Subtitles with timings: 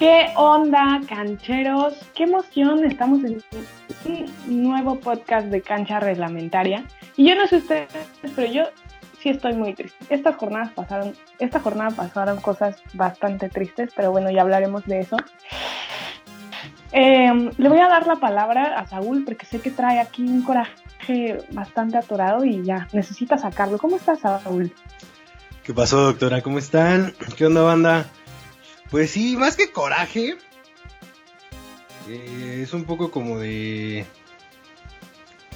[0.00, 1.92] ¿Qué onda, cancheros?
[2.14, 2.86] ¡Qué emoción!
[2.86, 3.44] Estamos en
[4.48, 6.84] un nuevo podcast de cancha reglamentaria.
[7.18, 7.90] Y yo no sé ustedes,
[8.34, 8.62] pero yo
[9.20, 10.02] sí estoy muy triste.
[10.08, 15.18] Estas jornadas pasaron, esta jornada pasaron cosas bastante tristes, pero bueno, ya hablaremos de eso.
[16.92, 20.40] Em, le voy a dar la palabra a Saúl porque sé que trae aquí un
[20.40, 23.76] coraje bastante atorado y ya necesita sacarlo.
[23.76, 24.72] ¿Cómo estás, Saúl?
[25.62, 26.40] ¿Qué pasó, doctora?
[26.40, 27.12] ¿Cómo están?
[27.36, 28.06] ¿Qué onda, banda?
[28.90, 30.36] Pues sí, más que coraje.
[32.08, 34.04] Eh, es un poco como de.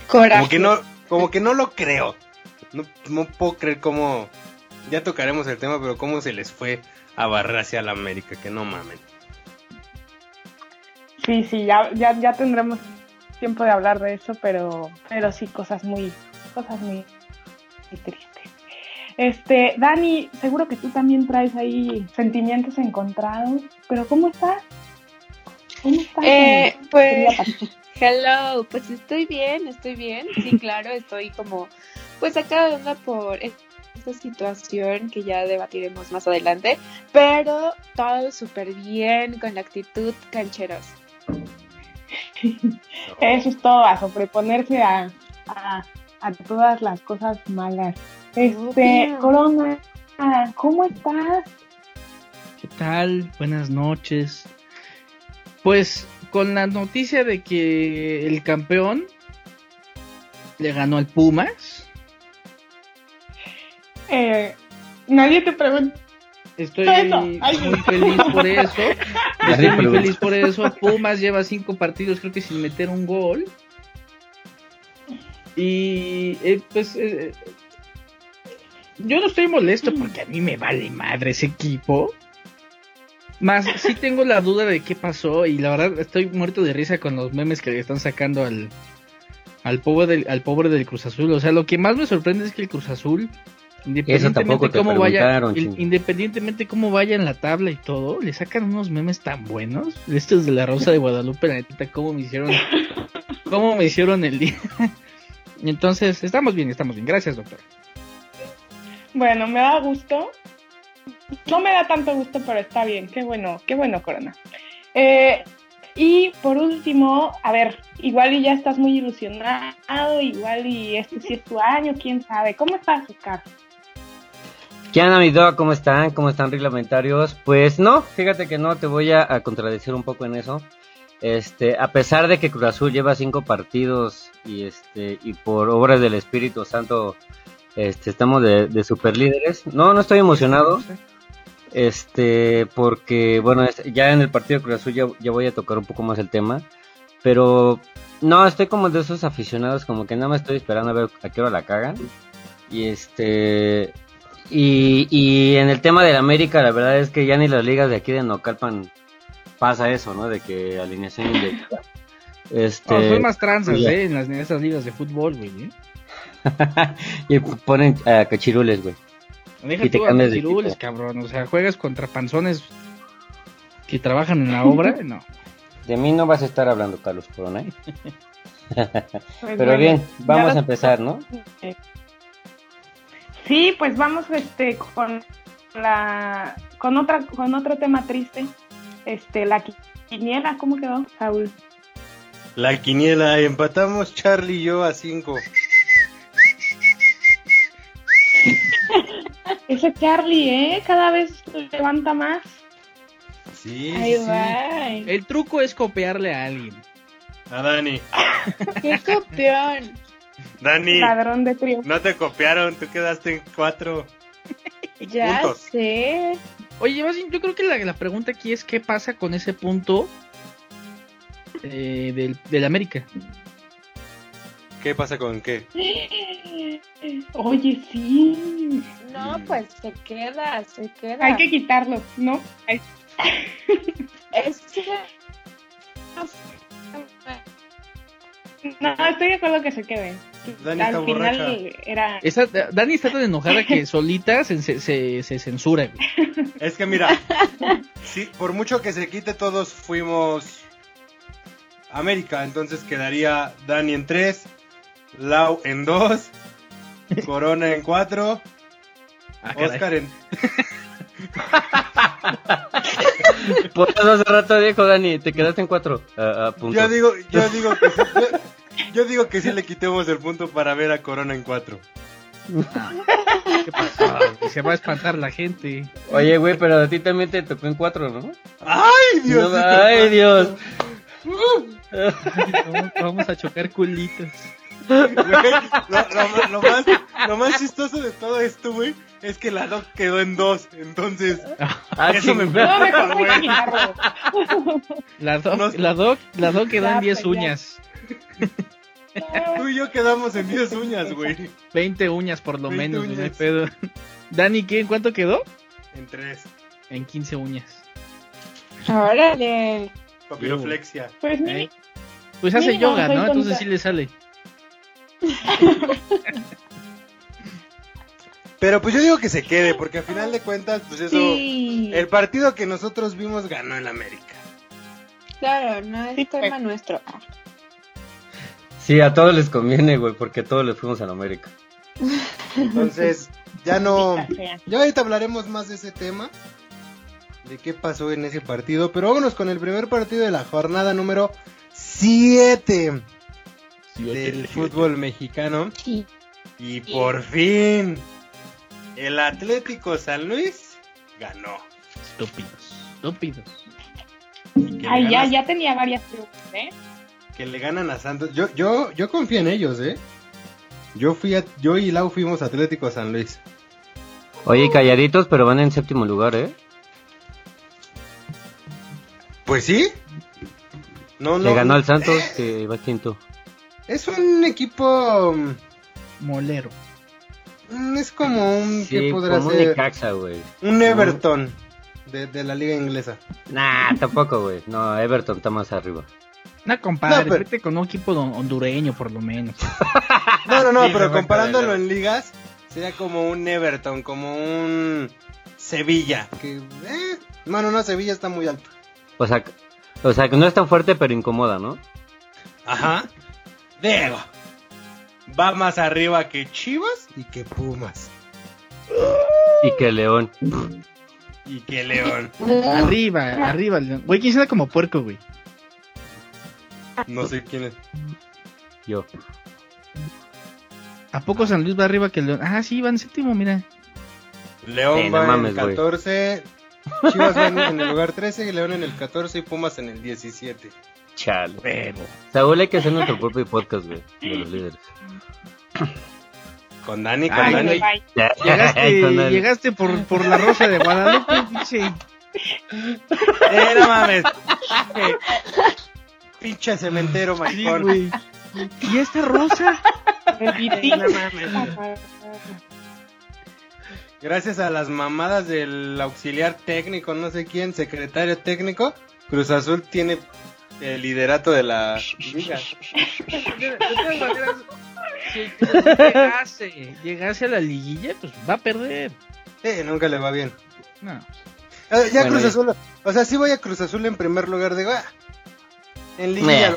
[0.07, 0.41] Coraje.
[0.41, 2.15] Como que no, como que no lo creo.
[2.73, 4.29] No, no puedo creer cómo.
[4.91, 6.81] Ya tocaremos el tema, pero cómo se les fue
[7.17, 8.99] a barrer hacia la América, que no mamen.
[11.25, 12.79] Sí, sí, ya, ya, ya tendremos
[13.41, 16.13] tiempo de hablar de eso, pero, pero sí, cosas muy,
[16.55, 17.05] cosas muy,
[17.91, 18.34] muy tristes.
[19.17, 24.63] Este, Dani, seguro que tú también traes ahí sentimientos encontrados, pero ¿cómo estás?
[25.83, 26.25] ¿Cómo estás?
[26.25, 27.29] Eh, pues,
[28.01, 31.69] hello, pues estoy bien, estoy bien, sí, claro, estoy como,
[32.19, 36.77] pues acá de onda por esta situación que ya debatiremos más adelante,
[37.13, 40.87] pero todo súper bien, con la actitud cancheros.
[43.21, 45.11] Eso es todo, a sobreponerse a,
[45.47, 45.85] a,
[46.21, 47.95] a todas las cosas malas.
[48.37, 49.79] Este, Corona,
[50.57, 51.45] ¿cómo estás?
[52.61, 53.31] ¿Qué tal?
[53.39, 54.45] Buenas noches.
[55.63, 59.05] Pues con la noticia de que el campeón
[60.59, 61.89] le ganó al Pumas.
[64.09, 64.55] Eh,
[65.07, 65.95] nadie te pregunta.
[66.57, 67.41] Estoy muy
[67.85, 68.83] feliz por eso.
[69.49, 70.75] Estoy muy feliz por eso.
[70.81, 73.45] Pumas lleva cinco partidos, creo que sin meter un gol.
[75.57, 77.33] Y eh, pues eh,
[78.99, 82.13] yo no estoy molesto porque a mí me vale madre ese equipo.
[83.41, 86.99] Más, sí tengo la duda de qué pasó y la verdad estoy muerto de risa
[86.99, 88.69] con los memes que le están sacando al,
[89.65, 91.33] al, pobre del, al pobre del Cruz Azul.
[91.33, 93.29] O sea, lo que más me sorprende es que el Cruz Azul,
[93.85, 95.43] independientemente cómo vaya,
[95.77, 99.95] independientemente cómo vaya en la tabla y todo, le sacan unos memes tan buenos.
[100.09, 102.53] Estos de la Rosa de Guadalupe, la neta, cómo me hicieron,
[103.51, 104.57] cómo me hicieron el día.
[105.63, 107.07] Entonces, estamos bien, estamos bien.
[107.07, 107.59] Gracias, doctor.
[109.15, 110.31] Bueno, me da gusto.
[111.51, 113.07] No me da tanto gusto, pero está bien.
[113.07, 114.35] Qué bueno, qué bueno, Corona.
[114.93, 115.43] Eh,
[115.95, 121.35] y por último, a ver, igual y ya estás muy ilusionado, igual y este sí
[121.35, 122.55] es tu año, quién sabe.
[122.55, 123.43] ¿Cómo estás, Oscar?
[124.93, 125.33] ¿Qué onda, mi?
[125.57, 126.11] ¿Cómo están?
[126.11, 127.35] ¿Cómo están, reglamentarios?
[127.45, 130.61] Pues no, fíjate que no, te voy a, a, contradecir un poco en eso.
[131.21, 136.01] Este, a pesar de que Cruz Azul lleva cinco partidos y este, y por obras
[136.01, 137.17] del Espíritu Santo
[137.77, 139.67] este, estamos de, de super líderes.
[139.67, 140.83] No, no estoy emocionado.
[141.73, 145.85] Este, porque, bueno, ya en el partido de Cruz Azul ya, voy a tocar un
[145.85, 146.63] poco más el tema.
[147.23, 147.81] Pero,
[148.21, 151.29] no, estoy como de esos aficionados, como que nada más estoy esperando a ver a
[151.31, 151.97] qué hora la cagan.
[152.71, 153.93] Y este,
[154.51, 157.91] y, y en el tema del América, la verdad es que ya ni las ligas
[157.91, 158.91] de aquí de Nocalpan
[159.59, 160.29] pasa eso, ¿no?
[160.29, 161.59] De que alineación de
[162.51, 164.05] Este, no, son más tranzas, ¿eh?
[164.05, 165.71] En, las, en esas ligas de fútbol, güey, ¿eh?
[167.29, 168.95] y ponen uh, cachirules, güey.
[169.63, 171.19] Deja y te cachirules, cabrón.
[171.21, 172.65] O sea, juegas contra panzones
[173.87, 175.21] que trabajan en la obra, no.
[175.87, 177.61] De mí no vas a estar hablando, Carlos Corona.
[177.61, 177.73] ¿eh?
[179.41, 181.19] pues Pero bien, vamos a empezar, ¿no?
[183.47, 185.23] Sí, pues vamos este con
[185.75, 188.47] la con otra con otro tema triste.
[189.05, 189.63] Este, la
[190.09, 191.51] quiniela, ¿cómo quedó, Saúl?
[192.57, 195.37] La quiniela, empatamos Charlie y yo a cinco.
[199.69, 200.83] Ese Charlie, ¿eh?
[200.87, 202.43] Cada vez levanta más.
[203.53, 205.05] Sí, sí.
[205.07, 206.75] El truco es copiarle a alguien.
[207.51, 208.01] A Dani.
[208.83, 209.93] ¡Qué copión!
[210.61, 210.99] Dani.
[210.99, 211.81] Ladrón de trío.
[211.85, 214.07] No te copiaron, tú quedaste en cuatro.
[215.01, 216.39] ya sé.
[216.81, 220.09] Oye, yo creo que la, pregunta aquí es qué pasa con ese punto
[221.63, 223.05] eh, del, del América.
[224.85, 225.65] ¿Qué pasa con qué?
[227.33, 228.83] Oye, sí.
[229.15, 231.25] No, pues se queda, se queda.
[231.25, 232.39] Hay que quitarlo, ¿no?
[232.67, 232.83] Es
[238.79, 240.17] No, estoy de acuerdo que se quede.
[240.63, 242.21] Dani Al está final era...
[242.73, 245.89] Dani está tan enojada que solita se, se, se censura.
[246.61, 247.19] Es que mira,
[248.05, 250.61] sí, por mucho que se quite, todos fuimos
[251.91, 252.45] América.
[252.45, 254.45] Entonces quedaría Dani en 3,
[255.19, 256.31] Lau en 2,
[257.25, 258.41] Corona en 4,
[259.43, 260.09] ah, Oscar en.
[263.75, 266.03] Por eso hace rato dijo Dani, te quedaste en cuatro.
[266.17, 268.39] Uh, yo digo, yo digo que sí, yo,
[268.93, 271.79] yo, digo que sí le quitemos el punto para ver a Corona en cuatro.
[273.65, 274.19] ¿Qué pasó?
[274.51, 275.89] Se va a espantar la gente.
[276.11, 278.33] Oye, güey, pero a ti también te tocó en cuatro, ¿no?
[278.61, 279.51] ¡Ay, Dios!
[279.51, 280.49] No, ¡Ay, Dios!
[282.67, 284.29] Vamos, vamos a chocar culitos.
[284.89, 286.85] Güey, lo, lo, lo, más,
[287.29, 290.69] lo más chistoso de todo esto, güey, es que la Doc quedó en dos.
[290.73, 291.41] Entonces,
[291.97, 292.45] Ah, eso me.
[292.45, 293.49] No, preocupa, güey.
[295.19, 297.79] La doc, No- la doc, la doc quedó en Ya, 10 pues, uñas.
[299.57, 301.49] Tú y yo quedamos en 10 uñas, güey.
[301.73, 303.67] 20 uñas por lo 20 menos, pedo.
[304.31, 304.81] Dani, ¿qué?
[304.81, 305.43] ¿En cuánto quedó?
[305.95, 306.43] En tres.
[306.91, 307.83] En 15 uñas.
[308.89, 309.91] Órale.
[310.29, 311.09] Papiroflexia.
[311.21, 311.71] Pues ¿Eh?
[312.41, 313.27] Pues hace yoga, ¿no?
[313.27, 314.09] Entonces sí le sale.
[318.59, 321.17] Pero pues yo digo que se quede, porque al final de cuentas, pues eso.
[321.17, 321.91] Sí.
[321.93, 324.35] El partido que nosotros vimos ganó el América.
[325.39, 327.01] Claro, no es Sí, tema nuestro.
[327.07, 327.21] Ah,
[328.81, 331.51] Sí, a todos les conviene, güey, porque todos le fuimos a la América.
[332.57, 333.31] Entonces,
[333.65, 334.17] ya no.
[334.67, 336.31] Ya ahorita hablaremos más de ese tema.
[337.49, 338.93] De qué pasó en ese partido.
[338.93, 341.31] Pero vámonos con el primer partido de la jornada número
[341.73, 343.03] 7
[343.97, 345.71] del fútbol mexicano.
[345.83, 346.07] Sí.
[346.59, 347.97] Y por fin,
[348.97, 350.77] el Atlético San Luis
[351.19, 351.59] ganó.
[352.01, 352.75] Estúpidos.
[352.97, 353.45] Estúpidos.
[354.89, 356.71] Ay, ya, ya tenía varias preguntas, ¿eh?
[357.37, 358.31] que le ganan a Santos.
[358.33, 359.97] Yo, yo, yo confío en ellos, ¿eh?
[360.95, 363.41] Yo fui a, yo y Lau fuimos a Atlético San Luis.
[364.45, 366.55] Oye, calladitos, pero van en séptimo lugar, ¿eh?
[369.45, 369.89] Pues sí.
[371.19, 371.45] No, no.
[371.45, 373.17] Le ganó al Santos, que iba quinto.
[373.89, 375.35] Es un equipo.
[376.21, 376.71] Molero.
[377.71, 378.85] mm, Es como un.
[378.85, 379.69] Sí, ¿Qué podrá como un ser?
[379.69, 380.41] Necaxa, güey.
[380.63, 381.53] Un Everton
[382.07, 383.17] de, de la liga inglesa.
[383.51, 384.63] Nah, tampoco, güey.
[384.67, 386.03] No, Everton está más arriba.
[386.65, 389.55] No, compadre, No, pero- vete con un equipo hondureño por lo menos.
[390.47, 392.33] No, no, no, Sí, pero comparándolo en ligas,
[392.69, 395.11] sería como un Everton, como un
[395.57, 396.29] Sevilla.
[396.43, 398.69] Que, eh, bueno, no, Sevilla está muy alto.
[399.17, 399.43] O sea,
[400.03, 401.79] o sea, que no es tan fuerte, pero incomoda, ¿no?
[402.67, 403.05] Ajá.
[403.85, 404.19] Diego.
[405.39, 408.11] Va más arriba que Chivas y que Pumas.
[409.63, 410.31] Y que León.
[411.45, 412.31] Y que León.
[412.65, 413.81] Arriba, arriba.
[413.81, 414.03] León.
[414.07, 415.19] Güey, ¿quién suena como puerco, güey?
[417.07, 417.75] No sé quién es.
[418.87, 419.05] Yo.
[421.13, 422.41] ¿A poco San Luis va arriba que León?
[422.43, 423.63] Ah, sí, van séptimo, mira.
[424.67, 425.77] León Sí, no va mames, en güey.
[425.77, 426.43] 14.
[427.13, 430.03] Chivas va en, en el lugar 13, León en el 14 y Pumas en el
[430.03, 430.71] 17.
[431.15, 431.55] Chale.
[431.63, 431.99] Pero.
[432.33, 434.03] Saúl, hay que hacer nuestro propio podcast, güey.
[434.21, 434.79] De los líderes.
[436.85, 437.71] Con Dani, con Ay, Dani.
[438.45, 441.93] Llegaste, Con llegaste por, por la rosa de Guadalupe, pinche.
[442.37, 444.25] Eh, no mames.
[444.97, 445.15] Eh,
[446.41, 447.83] Pinche cementero, Sí, maricón.
[447.83, 448.11] güey.
[448.81, 449.81] ¿Y esta rosa?
[450.41, 452.01] No mames.
[454.21, 458.95] Gracias a las mamadas del auxiliar técnico, no sé quién, secretario técnico,
[459.29, 460.19] Cruz Azul tiene
[460.81, 462.01] el liderato de la
[462.35, 462.59] liga.
[463.59, 464.57] De, de todas maneras,
[465.33, 465.41] si
[466.03, 469.13] llegase, llegase a la liguilla, pues va a perder.
[469.63, 470.53] Eh, nunca le va bien.
[471.01, 471.13] No.
[471.91, 472.49] Eh, ya Bueno, Cruz ya.
[472.49, 472.75] Azul,
[473.05, 475.05] o sea, sí voy a Cruz Azul en primer lugar de ah,
[476.19, 476.77] En liguilla, Meh.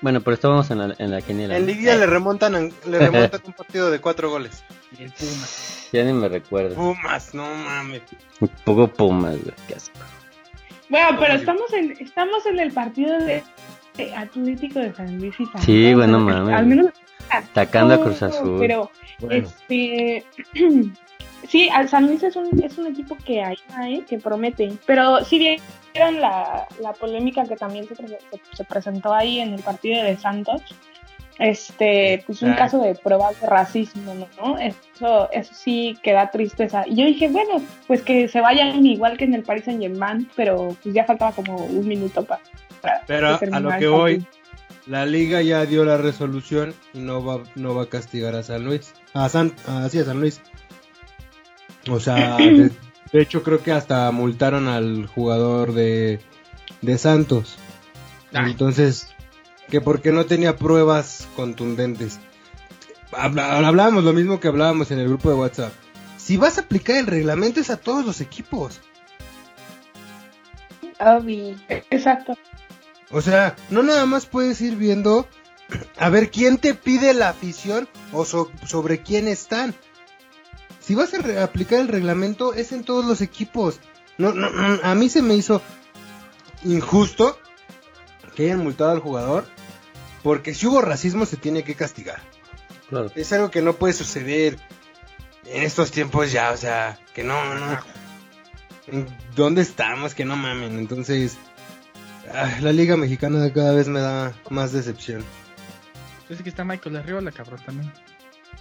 [0.00, 1.56] Bueno, pero estábamos en la, en la quiniela.
[1.56, 4.62] en liguilla le remontan, en- le remontan un partido de cuatro goles.
[4.98, 5.46] Y el Puma.
[5.92, 6.74] Ya ni me recuerdo.
[6.76, 8.02] Pumas, no mames.
[8.40, 9.54] Un poco Pumas, güey.
[9.66, 9.98] Qué asco.
[10.88, 13.42] Bueno, pero estamos en, estamos en el partido de,
[13.96, 15.64] de Atlético de San Luis y Santos.
[15.64, 16.54] Sí, bueno, mames.
[16.56, 16.86] Al menos
[17.30, 18.56] Atacando a Cruz Azul.
[18.58, 18.90] Pero,
[19.20, 19.46] Bueno.
[19.48, 20.24] este.
[21.48, 24.04] sí, al San Luis es un, es un equipo que hay, ¿eh?
[24.08, 24.72] que promete.
[24.86, 25.58] Pero sí
[25.94, 30.02] vieron la, la polémica que también se, pre- se- se presentó ahí en el partido
[30.02, 30.62] de Santos.
[31.38, 32.78] Este, pues un Exacto.
[32.78, 34.58] caso de pruebas de racismo, ¿no?
[34.58, 36.84] Eso, eso sí que da tristeza.
[36.86, 40.28] Y yo dije, bueno, pues que se vayan igual que en el Paris Saint Germain,
[40.34, 42.40] pero pues ya faltaba como un minuto pa-
[42.80, 43.02] para.
[43.06, 44.26] Pero a lo que voy,
[44.86, 48.64] la liga ya dio la resolución y no va, no va a castigar a San
[48.64, 48.92] Luis.
[49.14, 50.40] A San, a, sí, a San Luis.
[51.88, 52.70] O sea, de,
[53.12, 56.18] de hecho creo que hasta multaron al jugador de,
[56.82, 57.58] de Santos.
[58.32, 59.14] Entonces,
[59.70, 62.18] que porque no tenía pruebas contundentes.
[63.12, 65.72] Hablábamos lo mismo que hablábamos en el grupo de WhatsApp.
[66.16, 68.80] Si vas a aplicar el reglamento es a todos los equipos.
[71.00, 71.56] Obi.
[71.90, 72.36] Exacto.
[73.10, 75.26] O sea, no nada más puedes ir viendo
[75.98, 79.74] a ver quién te pide la afición o so- sobre quién están.
[80.80, 83.80] Si vas a aplicar el reglamento es en todos los equipos.
[84.18, 84.48] no, no,
[84.82, 85.62] a mí se me hizo
[86.64, 87.38] injusto
[88.34, 89.46] que hayan multado al jugador,
[90.28, 92.20] porque si hubo racismo se tiene que castigar.
[93.14, 94.58] Es algo que no puede suceder
[95.46, 97.78] en estos tiempos ya, o sea, que no, no.
[99.34, 100.14] ¿Dónde estamos?
[100.14, 100.78] Que no mamen.
[100.78, 101.38] Entonces,
[102.30, 105.24] ah, la Liga Mexicana cada vez me da más decepción.
[106.20, 107.90] Entonces que está Michael Arriola, cabrón, también.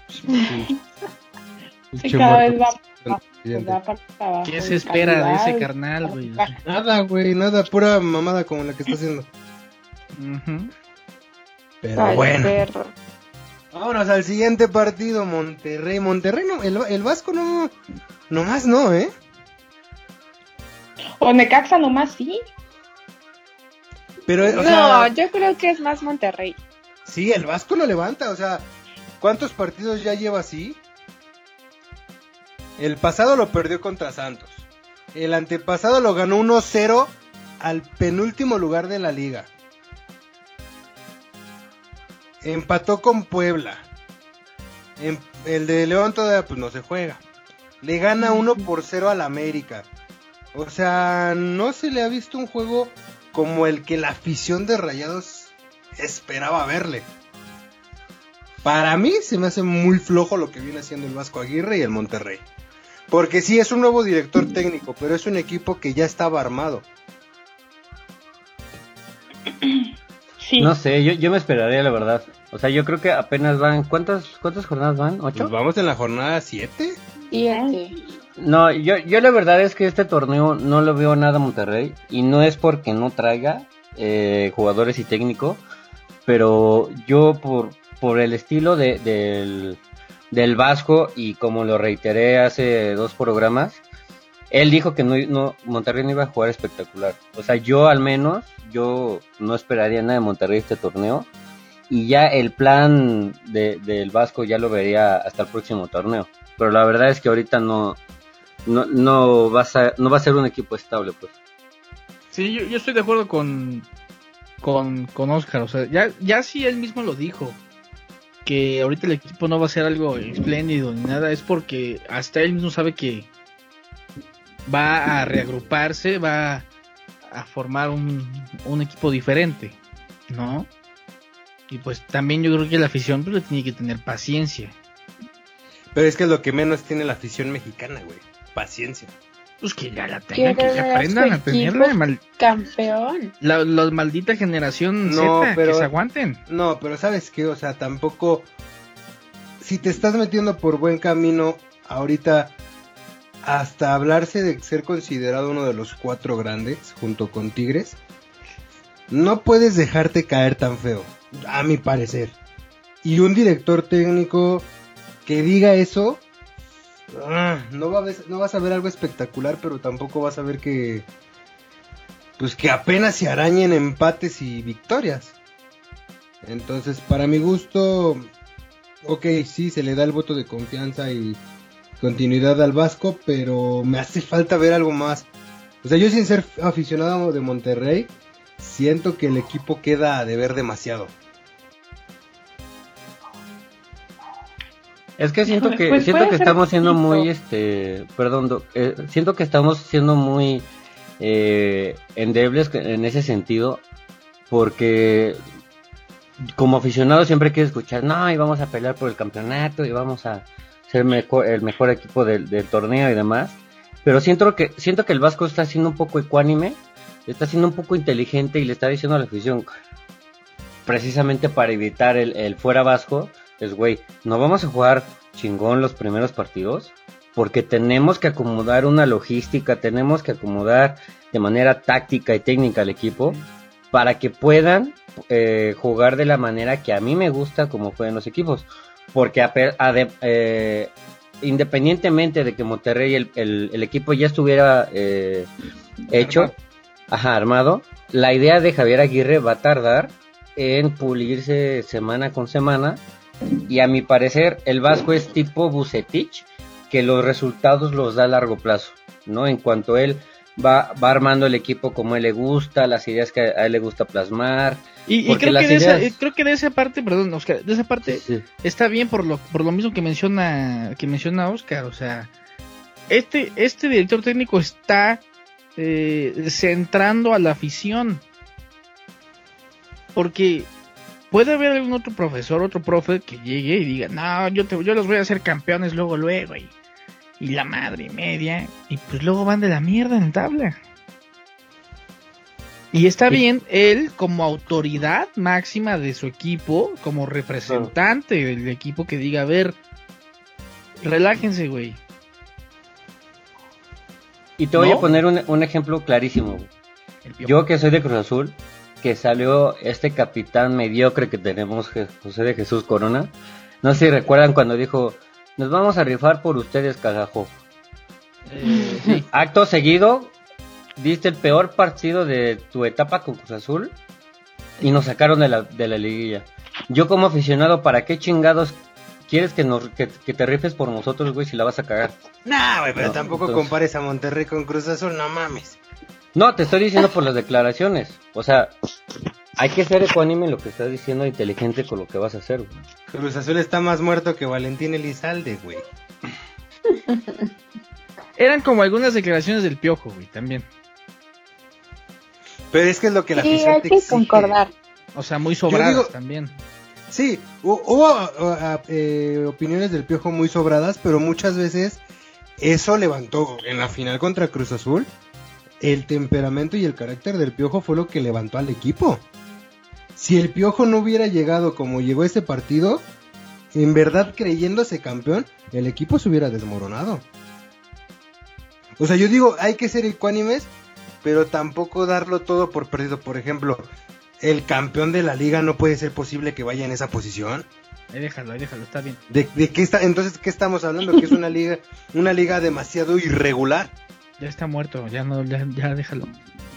[0.07, 0.77] Sí,
[2.17, 6.31] cada vez va, ¿Qué se espera de ese carnal, güey?
[6.65, 9.25] Nada, güey, nada, pura mamada como la que está haciendo.
[11.81, 12.49] Pero bueno.
[13.71, 15.99] Vámonos al siguiente partido, Monterrey.
[15.99, 17.69] Monterrey no, el, el Vasco no,
[18.29, 19.09] nomás no, ¿eh?
[21.19, 22.39] O Necaxa nomás sí.
[24.25, 26.55] Pero, no, yo creo que es más Monterrey.
[27.05, 28.59] Sí, el Vasco lo levanta, o sea,
[29.19, 30.75] ¿cuántos partidos ya lleva así?
[32.79, 34.49] El pasado lo perdió contra Santos.
[35.15, 37.07] El antepasado lo ganó 1-0
[37.59, 39.45] al penúltimo lugar de la liga.
[42.47, 43.77] Empató con Puebla.
[45.45, 47.19] el de León todavía pues no se juega.
[47.81, 49.83] Le gana 1 por 0 al América.
[50.55, 52.87] O sea, no se le ha visto un juego
[53.33, 55.49] como el que la afición de Rayados
[55.97, 57.03] esperaba verle.
[58.63, 61.81] Para mí se me hace muy flojo lo que viene haciendo el Vasco Aguirre y
[61.81, 62.39] el Monterrey.
[63.09, 66.81] Porque sí es un nuevo director técnico, pero es un equipo que ya estaba armado.
[70.61, 72.23] No sé, yo, yo me esperaría la verdad.
[72.51, 73.83] O sea, yo creo que apenas van.
[73.83, 75.19] ¿Cuántas, cuántas jornadas van?
[75.21, 75.39] ¿Ocho?
[75.39, 76.93] Pues vamos en la jornada siete.
[77.29, 77.91] Siete.
[78.37, 81.93] No, yo, yo la verdad es que este torneo no lo veo nada Monterrey.
[82.09, 85.57] Y no es porque no traiga eh, jugadores y técnico.
[86.25, 89.77] Pero yo, por, por el estilo de, del,
[90.31, 93.75] del Vasco, y como lo reiteré hace dos programas,
[94.49, 97.15] él dijo que no, no, Monterrey no iba a jugar espectacular.
[97.35, 101.25] O sea, yo al menos, yo no esperaría nada de Monterrey este torneo.
[101.89, 106.27] Y ya el plan de, del Vasco ya lo vería hasta el próximo torneo.
[106.57, 107.95] Pero la verdad es que ahorita no,
[108.65, 111.31] no, no, va, a, no va a ser un equipo estable, pues.
[112.31, 113.81] Sí, yo, yo estoy de acuerdo con,
[114.61, 115.61] con, con Oscar.
[115.61, 117.53] O sea, ya, ya sí él mismo lo dijo.
[118.43, 121.31] Que ahorita el equipo no va a ser algo espléndido ni nada.
[121.31, 123.25] Es porque hasta él mismo sabe que
[124.73, 126.63] va a reagruparse, va
[127.31, 128.27] a formar un,
[128.65, 129.71] un equipo diferente,
[130.29, 130.65] ¿no?
[131.69, 134.71] Y pues también yo creo que la afición pues, le tiene que tener paciencia.
[135.93, 138.19] Pero es que es lo que menos tiene la afición mexicana, güey.
[138.53, 139.07] Paciencia.
[139.59, 141.93] Pues que ya la tengan, que ya aprendan a tenerla.
[141.93, 142.19] Mal...
[142.37, 143.33] Campeón.
[143.39, 146.37] La, maldita generación no, Z, pero, que se aguanten.
[146.49, 147.47] No, pero ¿sabes qué?
[147.47, 148.43] O sea, tampoco...
[149.61, 151.57] Si te estás metiendo por buen camino,
[151.89, 152.51] ahorita
[153.43, 157.95] hasta hablarse de ser considerado uno de los cuatro grandes, junto con Tigres,
[159.09, 161.03] no puedes dejarte caer tan feo,
[161.47, 162.29] a mi parecer.
[163.03, 164.61] Y un director técnico
[165.25, 166.19] que diga eso,
[167.25, 170.59] ah, no, va a no vas a ver algo espectacular, pero tampoco vas a ver
[170.59, 171.03] que,
[172.37, 175.33] pues que apenas se arañen empates y victorias.
[176.47, 178.17] Entonces, para mi gusto,
[179.05, 181.35] ok, sí, se le da el voto de confianza y
[181.99, 185.25] continuidad al Vasco, pero me hace falta ver algo más.
[185.83, 188.07] O sea, yo sin ser aficionado de Monterrey,
[188.57, 191.07] siento que el equipo queda de ver demasiado.
[195.17, 199.43] Es que siento que pues siento que estamos siendo muy este, perdón, eh, siento que
[199.43, 200.61] estamos siendo muy
[201.19, 203.79] eh, endebles en ese sentido
[204.49, 205.35] porque
[206.55, 210.27] como aficionado siempre quiero escuchar, no, y vamos a pelear por el campeonato y vamos
[210.27, 210.43] a
[210.91, 213.51] ser el mejor equipo del, torneo y demás.
[214.03, 216.75] Pero siento que, siento que el Vasco está siendo un poco ecuánime,
[217.27, 219.65] está siendo un poco inteligente y le está diciendo a la afición,
[220.85, 223.29] precisamente para evitar el, fuera Vasco,
[223.59, 225.03] es güey, no vamos a jugar
[225.35, 226.91] chingón los primeros partidos,
[227.35, 230.95] porque tenemos que acomodar una logística, tenemos que acomodar
[231.31, 233.33] de manera táctica y técnica al equipo
[233.91, 234.93] para que puedan
[235.29, 238.65] eh, jugar de la manera que a mí me gusta como juegan los equipos.
[239.13, 239.47] Porque
[240.21, 240.89] eh,
[241.41, 245.45] independientemente de que Monterrey el, el, equipo ya estuviera eh,
[246.11, 246.53] hecho,
[247.09, 250.09] ajá, armado, la idea de Javier Aguirre va a tardar
[250.55, 252.95] en pulirse semana con semana.
[253.69, 256.43] Y a mi parecer el Vasco es tipo Bucetich
[256.89, 258.91] que los resultados los da a largo plazo,
[259.27, 259.45] ¿no?
[259.45, 260.17] En cuanto él
[260.63, 263.79] va, va armando el equipo como él le gusta, las ideas que a él le
[263.79, 264.77] gusta plasmar,
[265.09, 268.19] y, creo, que de esa, creo que de esa parte, perdón, Oscar, de esa parte
[268.63, 272.29] está bien por lo, por lo mismo que menciona, que menciona Oscar, o sea,
[273.07, 275.21] este, este director técnico está
[275.77, 278.19] eh, centrando a la afición.
[280.13, 280.63] Porque
[281.29, 284.93] puede haber algún otro profesor, otro profe que llegue y diga, no, yo, te, yo
[284.93, 286.67] los voy a hacer campeones luego, luego, y,
[287.39, 290.77] y la madre media, y pues luego van de la mierda en tabla.
[292.91, 299.17] Y está bien él como autoridad máxima de su equipo, como representante del equipo que
[299.17, 299.73] diga, a ver,
[301.03, 301.93] relájense, güey.
[304.57, 306.57] Y te voy a poner un, ejemplo clarísimo.
[307.39, 308.53] Yo que soy de Cruz Azul,
[309.03, 311.91] que salió este capitán mediocre que tenemos,
[312.23, 313.29] José de Jesús Corona.
[313.83, 315.13] No sé si recuerdan cuando dijo,
[315.57, 317.47] nos vamos a rifar por ustedes, cagajo.
[318.51, 320.29] Eh, Acto seguido,
[320.95, 323.91] diste el peor partido de tu etapa con Cruz Azul
[324.81, 326.43] y nos sacaron de la, de la liguilla.
[326.89, 328.73] Yo como aficionado, ¿para qué chingados
[329.27, 332.11] quieres que, nos, que, te rifes por nosotros, güey, si la vas a cagar?
[332.45, 335.77] Nah, güey, pero tampoco compares a Monterrey con Cruz Azul, no mames.
[336.33, 338.09] No, te estoy diciendo por las declaraciones.
[338.33, 338.69] O sea,
[339.57, 342.39] hay que ser ecuánime en lo que estás diciendo, inteligente con lo que vas a
[342.39, 342.69] hacer, güey.
[343.11, 345.77] Cruz Azul está más muerto que Valentín Elizalde, güey.
[348.37, 350.63] Eran como algunas declaraciones del piojo, güey, también.
[352.71, 354.69] Pero es que es lo que la sí, hay que concordar.
[355.15, 356.51] O sea, muy sobradas también.
[357.09, 358.13] Sí, hubo,
[358.87, 361.99] eh, opiniones del Piojo muy sobradas, pero muchas veces
[362.59, 365.05] eso levantó en la final contra Cruz Azul.
[365.79, 369.19] El temperamento y el carácter del Piojo fue lo que levantó al equipo.
[370.15, 373.01] Si el Piojo no hubiera llegado como llegó ese partido,
[373.73, 377.19] en verdad creyéndose campeón, el equipo se hubiera desmoronado.
[378.99, 380.67] O sea, yo digo, hay que ser ecuánimes
[381.27, 383.19] pero tampoco darlo todo por perdido.
[383.19, 383.77] Por ejemplo,
[384.41, 387.65] el campeón de la liga no puede ser posible que vaya en esa posición.
[388.13, 389.17] Ahí déjalo, ahí déjalo, está bien.
[389.29, 391.19] ¿De, qué está, entonces, qué estamos hablando?
[391.19, 391.79] ¿Que es una liga,
[392.13, 393.89] una liga demasiado irregular?
[394.39, 396.27] Ya está muerto, ya no, ya, ya déjalo.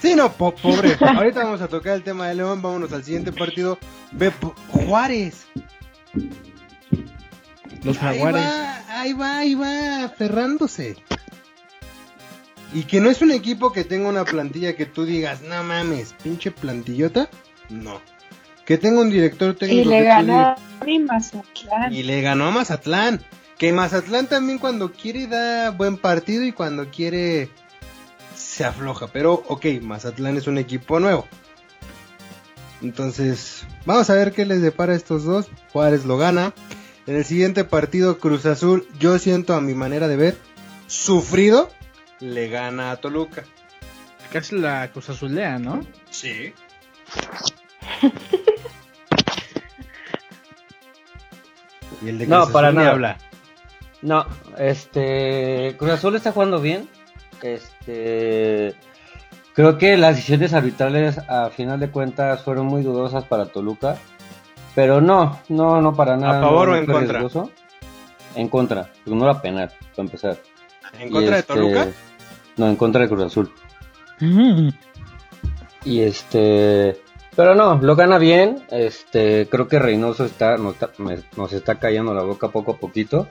[0.01, 0.97] Sí, no, pobre.
[1.01, 3.79] Ahorita vamos a tocar el tema de León, vámonos al siguiente partido.
[4.13, 4.33] Ve,
[4.69, 5.47] Juárez.
[7.83, 8.43] Los Jaguares.
[8.43, 10.97] Ahí va, ahí va, ahí va, aferrándose.
[12.73, 16.15] Y que no es un equipo que tenga una plantilla que tú digas, no mames,
[16.23, 17.29] pinche plantillota.
[17.71, 18.01] No.
[18.65, 19.83] Que tenga un director técnico.
[19.83, 20.57] Y le ganó a
[21.07, 21.93] Mazatlán.
[21.93, 23.21] Y le ganó a Mazatlán.
[23.59, 27.51] Que Mazatlán también cuando quiere da buen partido y cuando quiere
[28.35, 29.09] se afloja.
[29.09, 31.27] Pero ok, Mazatlán es un equipo nuevo.
[32.83, 35.49] Entonces, vamos a ver qué les depara a estos dos.
[35.73, 36.55] Juárez lo gana.
[37.07, 40.37] En el siguiente partido, Cruz Azul, yo siento a mi manera de ver,
[40.87, 41.71] sufrido
[42.21, 43.45] le gana a Toluca.
[44.33, 45.85] Casi la Cruz Azulea, ¿no?
[46.11, 46.53] Sí.
[52.03, 52.91] y el de no, para nada.
[52.91, 53.17] habla.
[54.03, 54.27] No,
[54.59, 55.77] este.
[55.79, 56.89] Cruz Azul está jugando bien.
[57.43, 58.75] Este.
[59.55, 63.97] Creo que las decisiones arbitrales a final de cuentas fueron muy dudosas para Toluca.
[64.75, 66.39] Pero no, no, no para nada.
[66.39, 67.23] ¿A favor o en contra?
[68.37, 70.37] En contra, porque no era penal, para empezar.
[70.99, 71.83] ¿En contra de Toluca?
[71.83, 71.95] Este,
[72.57, 73.53] no, en contra de Cruz Azul.
[75.83, 77.01] Y este.
[77.37, 78.63] Pero no, lo gana bien.
[78.71, 83.29] Este, creo que Reynoso está, nos, está cayendo la boca poco a poquito.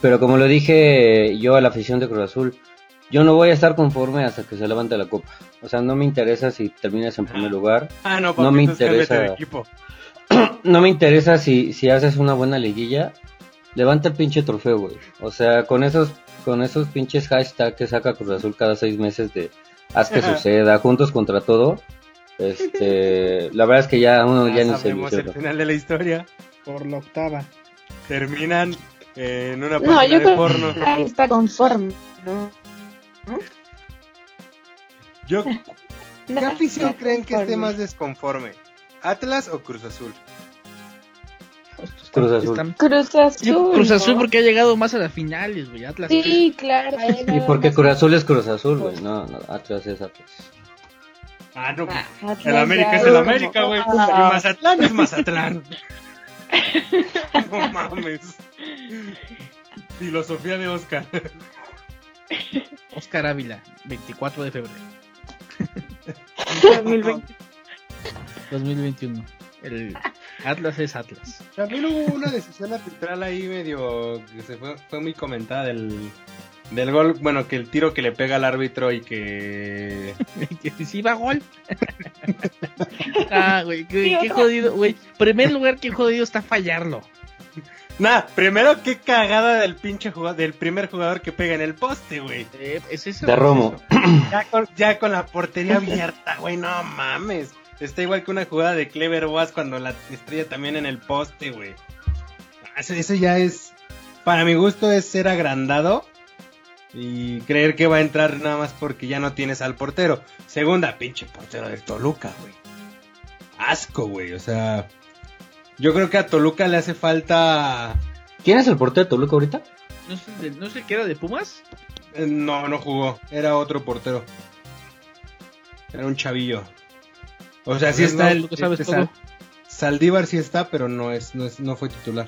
[0.00, 2.56] Pero como lo dije yo a la afición de Cruz Azul,
[3.10, 5.28] yo no voy a estar conforme hasta que se levante la copa.
[5.62, 7.88] O sea, no me interesa si terminas en primer lugar.
[8.04, 9.34] Ah, no, no me interesa.
[10.62, 13.12] no me interesa si, si haces una buena liguilla.
[13.74, 14.96] Levanta el pinche trofeo, güey.
[15.20, 16.10] O sea, con esos
[16.44, 19.50] con esos pinches hashtags que saca Cruz Azul cada seis meses de
[19.94, 21.80] haz que suceda, juntos contra todo.
[22.38, 26.26] Este, la verdad es que ya uno ya, ni se el final de la historia.
[26.64, 27.44] Por la octava.
[28.06, 28.74] Terminan
[29.16, 30.74] en una página no, yo de porno.
[30.86, 31.92] Ahí está conforme,
[32.24, 32.50] ¿no?
[35.26, 35.44] Yo,
[36.28, 38.52] ¿Qué afición creen que esté más desconforme?
[39.02, 40.12] ¿Atlas o Cruz Azul?
[42.12, 42.74] Cruz Azul.
[42.76, 43.72] Cruz Azul.
[43.72, 45.84] Cruz Azul porque ha llegado más a las finales, güey.
[45.84, 46.10] Atlas.
[46.10, 46.96] Sí, claro.
[47.28, 49.00] Y porque Cruz Azul es Cruz Azul, güey.
[49.00, 50.30] No, no, Atlas es Atlas.
[51.60, 53.80] Ah, no, pues, el América es el América, güey.
[53.80, 55.64] Y Mazatlán es Mazatlán.
[57.50, 58.36] no mames.
[59.98, 61.04] Filosofía de Oscar.
[62.94, 64.78] Oscar Ávila, 24 de febrero.
[66.62, 67.34] 2020.
[68.52, 69.24] 2021.
[69.62, 69.98] El
[70.44, 71.42] Atlas es Atlas.
[71.56, 76.08] También hubo una decisión arbitral ahí medio que se fue, fue muy comentada del,
[76.70, 80.14] del gol, bueno, que el tiro que le pega al árbitro y que...
[80.62, 81.42] que sí va gol.
[83.30, 84.96] ah, güey, qué, jodido, güey.
[85.16, 87.02] Primer lugar, qué jodido está fallarlo.
[87.98, 92.20] Nada, primero qué cagada del pinche jugador, del primer jugador que pega en el poste,
[92.20, 92.46] güey.
[92.54, 93.26] Eh, ¿Es eso?
[93.26, 93.76] De Romo.
[94.30, 97.50] Ya con, ya con la portería abierta, güey, no mames.
[97.78, 101.50] Está igual que una jugada de Clever Boas cuando la estrella también en el poste,
[101.50, 101.74] güey.
[102.76, 103.72] Eso, eso ya es,
[104.24, 106.06] para mi gusto, es ser agrandado
[106.94, 110.22] y creer que va a entrar nada más porque ya no tienes al portero.
[110.46, 112.52] Segunda, pinche portero del Toluca, güey.
[113.58, 114.88] Asco, güey, o sea...
[115.78, 117.94] Yo creo que a Toluca le hace falta...
[118.44, 119.62] ¿Quién es el portero de Toluca ahorita?
[120.08, 121.62] ¿No sé, de- ¿No sé qué era de Pumas?
[122.14, 123.20] Eh, No, no jugó.
[123.30, 124.24] Era otro portero.
[125.92, 126.64] Era un chavillo.
[127.64, 128.56] O sea, sí está no, el.
[128.56, 129.10] sabes este todo.
[129.66, 132.26] Saldívar sí está, pero no es, no es, no fue titular.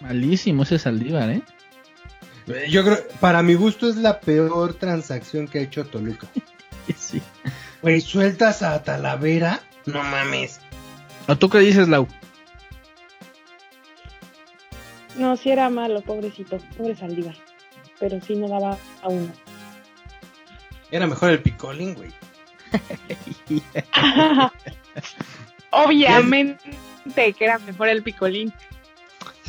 [0.00, 1.42] Malísimo ese Saldívar, ¿eh?
[2.68, 6.26] Yo creo, para mi gusto es la peor transacción que ha hecho Toluca.
[6.96, 7.22] Sí.
[7.82, 9.60] Güey, sueltas a Talavera.
[9.86, 10.60] No mames.
[11.28, 12.08] ¿O tú qué dices, Lau?
[15.14, 17.36] No, sí era malo, pobrecito, pobre Saldívar.
[18.00, 19.30] Pero sí no daba a uno.
[20.90, 22.10] Era mejor el Picolín, güey.
[25.70, 26.58] Obviamente
[27.14, 28.52] que era mejor el picolín.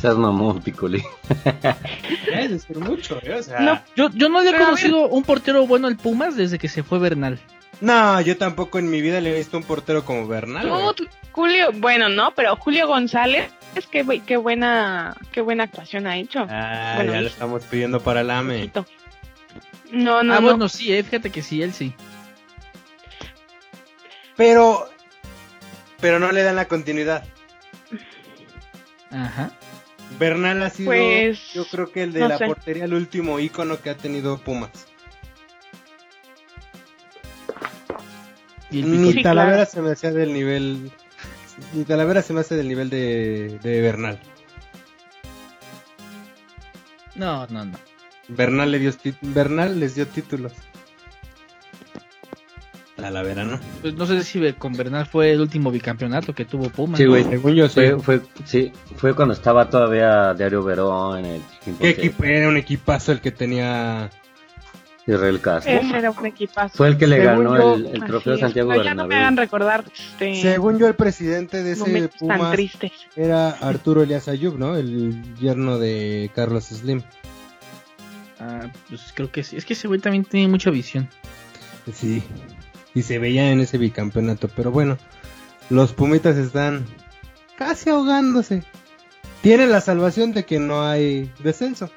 [0.02, 3.34] Seas mamón, es decir mucho, ¿eh?
[3.34, 3.60] O sea.
[3.60, 3.74] No.
[3.74, 3.82] No.
[3.94, 6.66] Yo, yo no le he Pero a conocido un portero bueno al Pumas desde que
[6.66, 7.38] se fue Bernal.
[8.24, 10.66] yo tampoco en mi vida le he visto un portero como Bernal.
[10.66, 10.92] No,
[11.30, 16.48] Julio, bueno, no, pero Julio González, es que qué buena, qué buena actuación ha hecho.
[16.50, 18.72] Ah, Bueno, ya lo estamos pidiendo para el AME.
[19.92, 20.42] No, no, ah, no.
[20.42, 21.94] bueno, sí, eh, fíjate que sí, él sí.
[24.36, 24.88] Pero.
[26.00, 27.22] Pero no le dan la continuidad.
[29.12, 29.52] Ajá.
[30.18, 32.46] Bernal ha sido, Pues, yo creo que el de no la sé.
[32.46, 34.70] portería, el último ícono que ha tenido Pumas.
[38.70, 39.12] Y el Ni.
[39.12, 39.70] Sí, Talavera claro.
[39.70, 40.90] se me hacía del nivel.
[41.74, 44.18] Ni Talavera se me hace del nivel de, de Bernal.
[47.14, 47.78] No, no, no.
[48.28, 50.52] Bernal, le dio, Bernal les dio títulos.
[52.96, 53.58] Talavera, ¿no?
[53.80, 56.98] Pues no sé si con Bernal fue el último bicampeonato que tuvo Pumas.
[56.98, 57.24] Sí, güey.
[57.24, 57.74] Según yo, sí.
[57.74, 61.40] Fue, fue, sí, fue cuando estaba todavía Diario Verón, el
[61.80, 62.22] ¿Qué equipo?
[62.24, 64.10] Era un equipazo el que tenía.
[65.04, 65.72] Israel Castro.
[65.72, 66.76] Ese era un equipazo.
[66.76, 68.38] Fue el que le Según ganó yo- el, el trofeo.
[68.38, 69.36] Santiago ya no me hagan Bernabéu.
[69.36, 72.92] recordar este, Según yo, el presidente de ese momentos tan Pumas tristes.
[73.16, 74.76] era Arturo Elias Ayub, ¿no?
[74.76, 77.02] El yerno de Carlos Slim.
[78.38, 79.56] Ah, pues creo que sí.
[79.56, 81.08] Es que ese güey también tiene mucha visión.
[81.92, 82.22] Sí,
[82.94, 84.98] y se veía en ese bicampeonato, pero bueno,
[85.70, 86.86] los Pumitas están
[87.56, 88.62] casi ahogándose.
[89.40, 91.90] Tienen la salvación de que no hay descenso.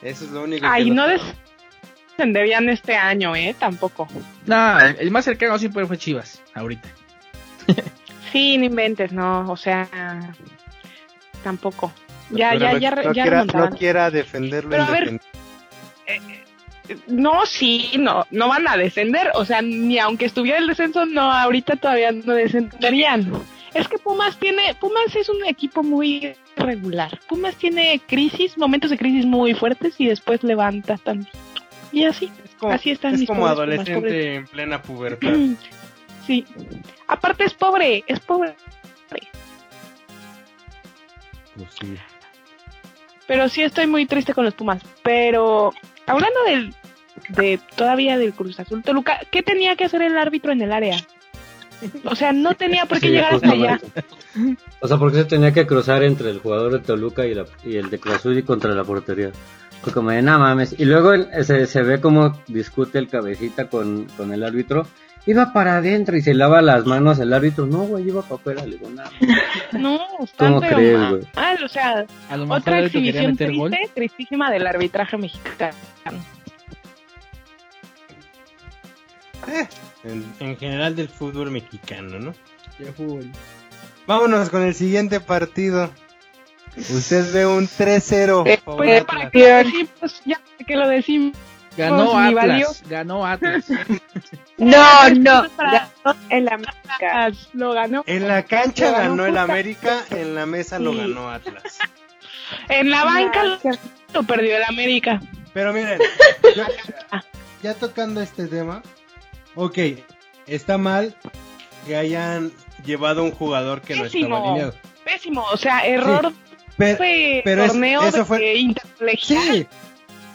[0.00, 1.22] Eso es lo único Ay, que no los-
[2.10, 3.54] descenderían este año, ¿eh?
[3.58, 4.08] Tampoco.
[4.46, 6.88] No, el, más cercano siempre fue Chivas, ahorita.
[8.32, 9.86] Sí, no inventes, no, o sea,
[11.44, 11.92] tampoco.
[12.30, 14.70] Ya, Pero ya, no- ya, no ya quiera, no quiera defenderlo.
[14.70, 15.41] Pero a ver, indefendible.
[17.06, 21.32] No, sí, no, no van a descender, o sea, ni aunque estuviera el descenso, no,
[21.32, 23.32] ahorita todavía no descenderían.
[23.74, 27.18] Es que Pumas tiene, Pumas es un equipo muy regular.
[27.28, 31.38] Pumas tiene crisis, momentos de crisis muy fuertes y después levanta tantito.
[31.90, 35.34] Y así, es como, así están es mis como Pumas, adolescente en plena pubertad.
[36.24, 36.46] Sí.
[37.08, 38.54] Aparte es pobre, es pobre.
[41.56, 41.96] Pues sí.
[43.26, 44.80] Pero sí estoy muy triste con los Pumas.
[45.02, 45.72] Pero
[46.06, 46.74] hablando del,
[47.30, 50.96] de todavía del Cruz Azul Toluca, ¿qué tenía que hacer el árbitro en el área?
[52.04, 53.80] O sea, no tenía por qué Sí, llegar hasta allá.
[54.80, 57.76] O sea, porque se tenía que cruzar entre el jugador de Toluca y, la- y
[57.76, 59.30] el de Cruz Azul y contra la portería.
[59.82, 60.76] Fue como de, no mames.
[60.78, 61.12] Y luego
[61.42, 64.86] se, se ve como discute el cabecita con, con el árbitro.
[65.24, 67.66] Iba para adentro y se lava las manos el árbitro.
[67.66, 68.66] No, güey, iba para afuera.
[68.66, 68.90] Le digo,
[69.72, 69.78] "No".
[69.78, 70.00] No,
[70.36, 71.22] ¿Cómo crees, güey?
[71.36, 73.70] Ah, o sea, A lo mejor otra exhibición meter gol.
[73.70, 75.76] triste, tristísima del arbitraje mexicano.
[80.04, 82.34] En, en general del fútbol mexicano, ¿no?
[82.78, 83.30] Ya fútbol.
[84.06, 85.90] Vámonos con el siguiente partido.
[86.76, 88.46] Usted ve un 3-0.
[88.46, 91.36] Eh, Pues para que lo decimos, ya que lo decimos.
[91.76, 92.68] Ganó Pues, valió.
[92.68, 92.82] Atlas.
[92.88, 93.64] Ganó Atlas.
[94.58, 97.30] No, no, ganó el América.
[97.54, 98.04] Lo ganó.
[98.06, 99.38] En la cancha Lo ganó ganó el.
[99.38, 100.98] América, en la mesa lo Sí.
[100.98, 101.78] ganó Atlas.
[102.68, 103.42] En la banca
[104.12, 105.20] lo, perdió el América.
[105.54, 105.98] Pero miren,
[107.62, 108.82] ya tocando este tema,
[109.54, 109.78] ok,
[110.46, 111.14] está mal
[111.86, 112.52] que hayan
[112.84, 114.74] llevado un jugador que no estaba alineado.
[115.04, 116.32] Pésimo, o sea, error
[116.76, 118.38] pero es- torneo eso de fue-
[119.20, 119.66] sí,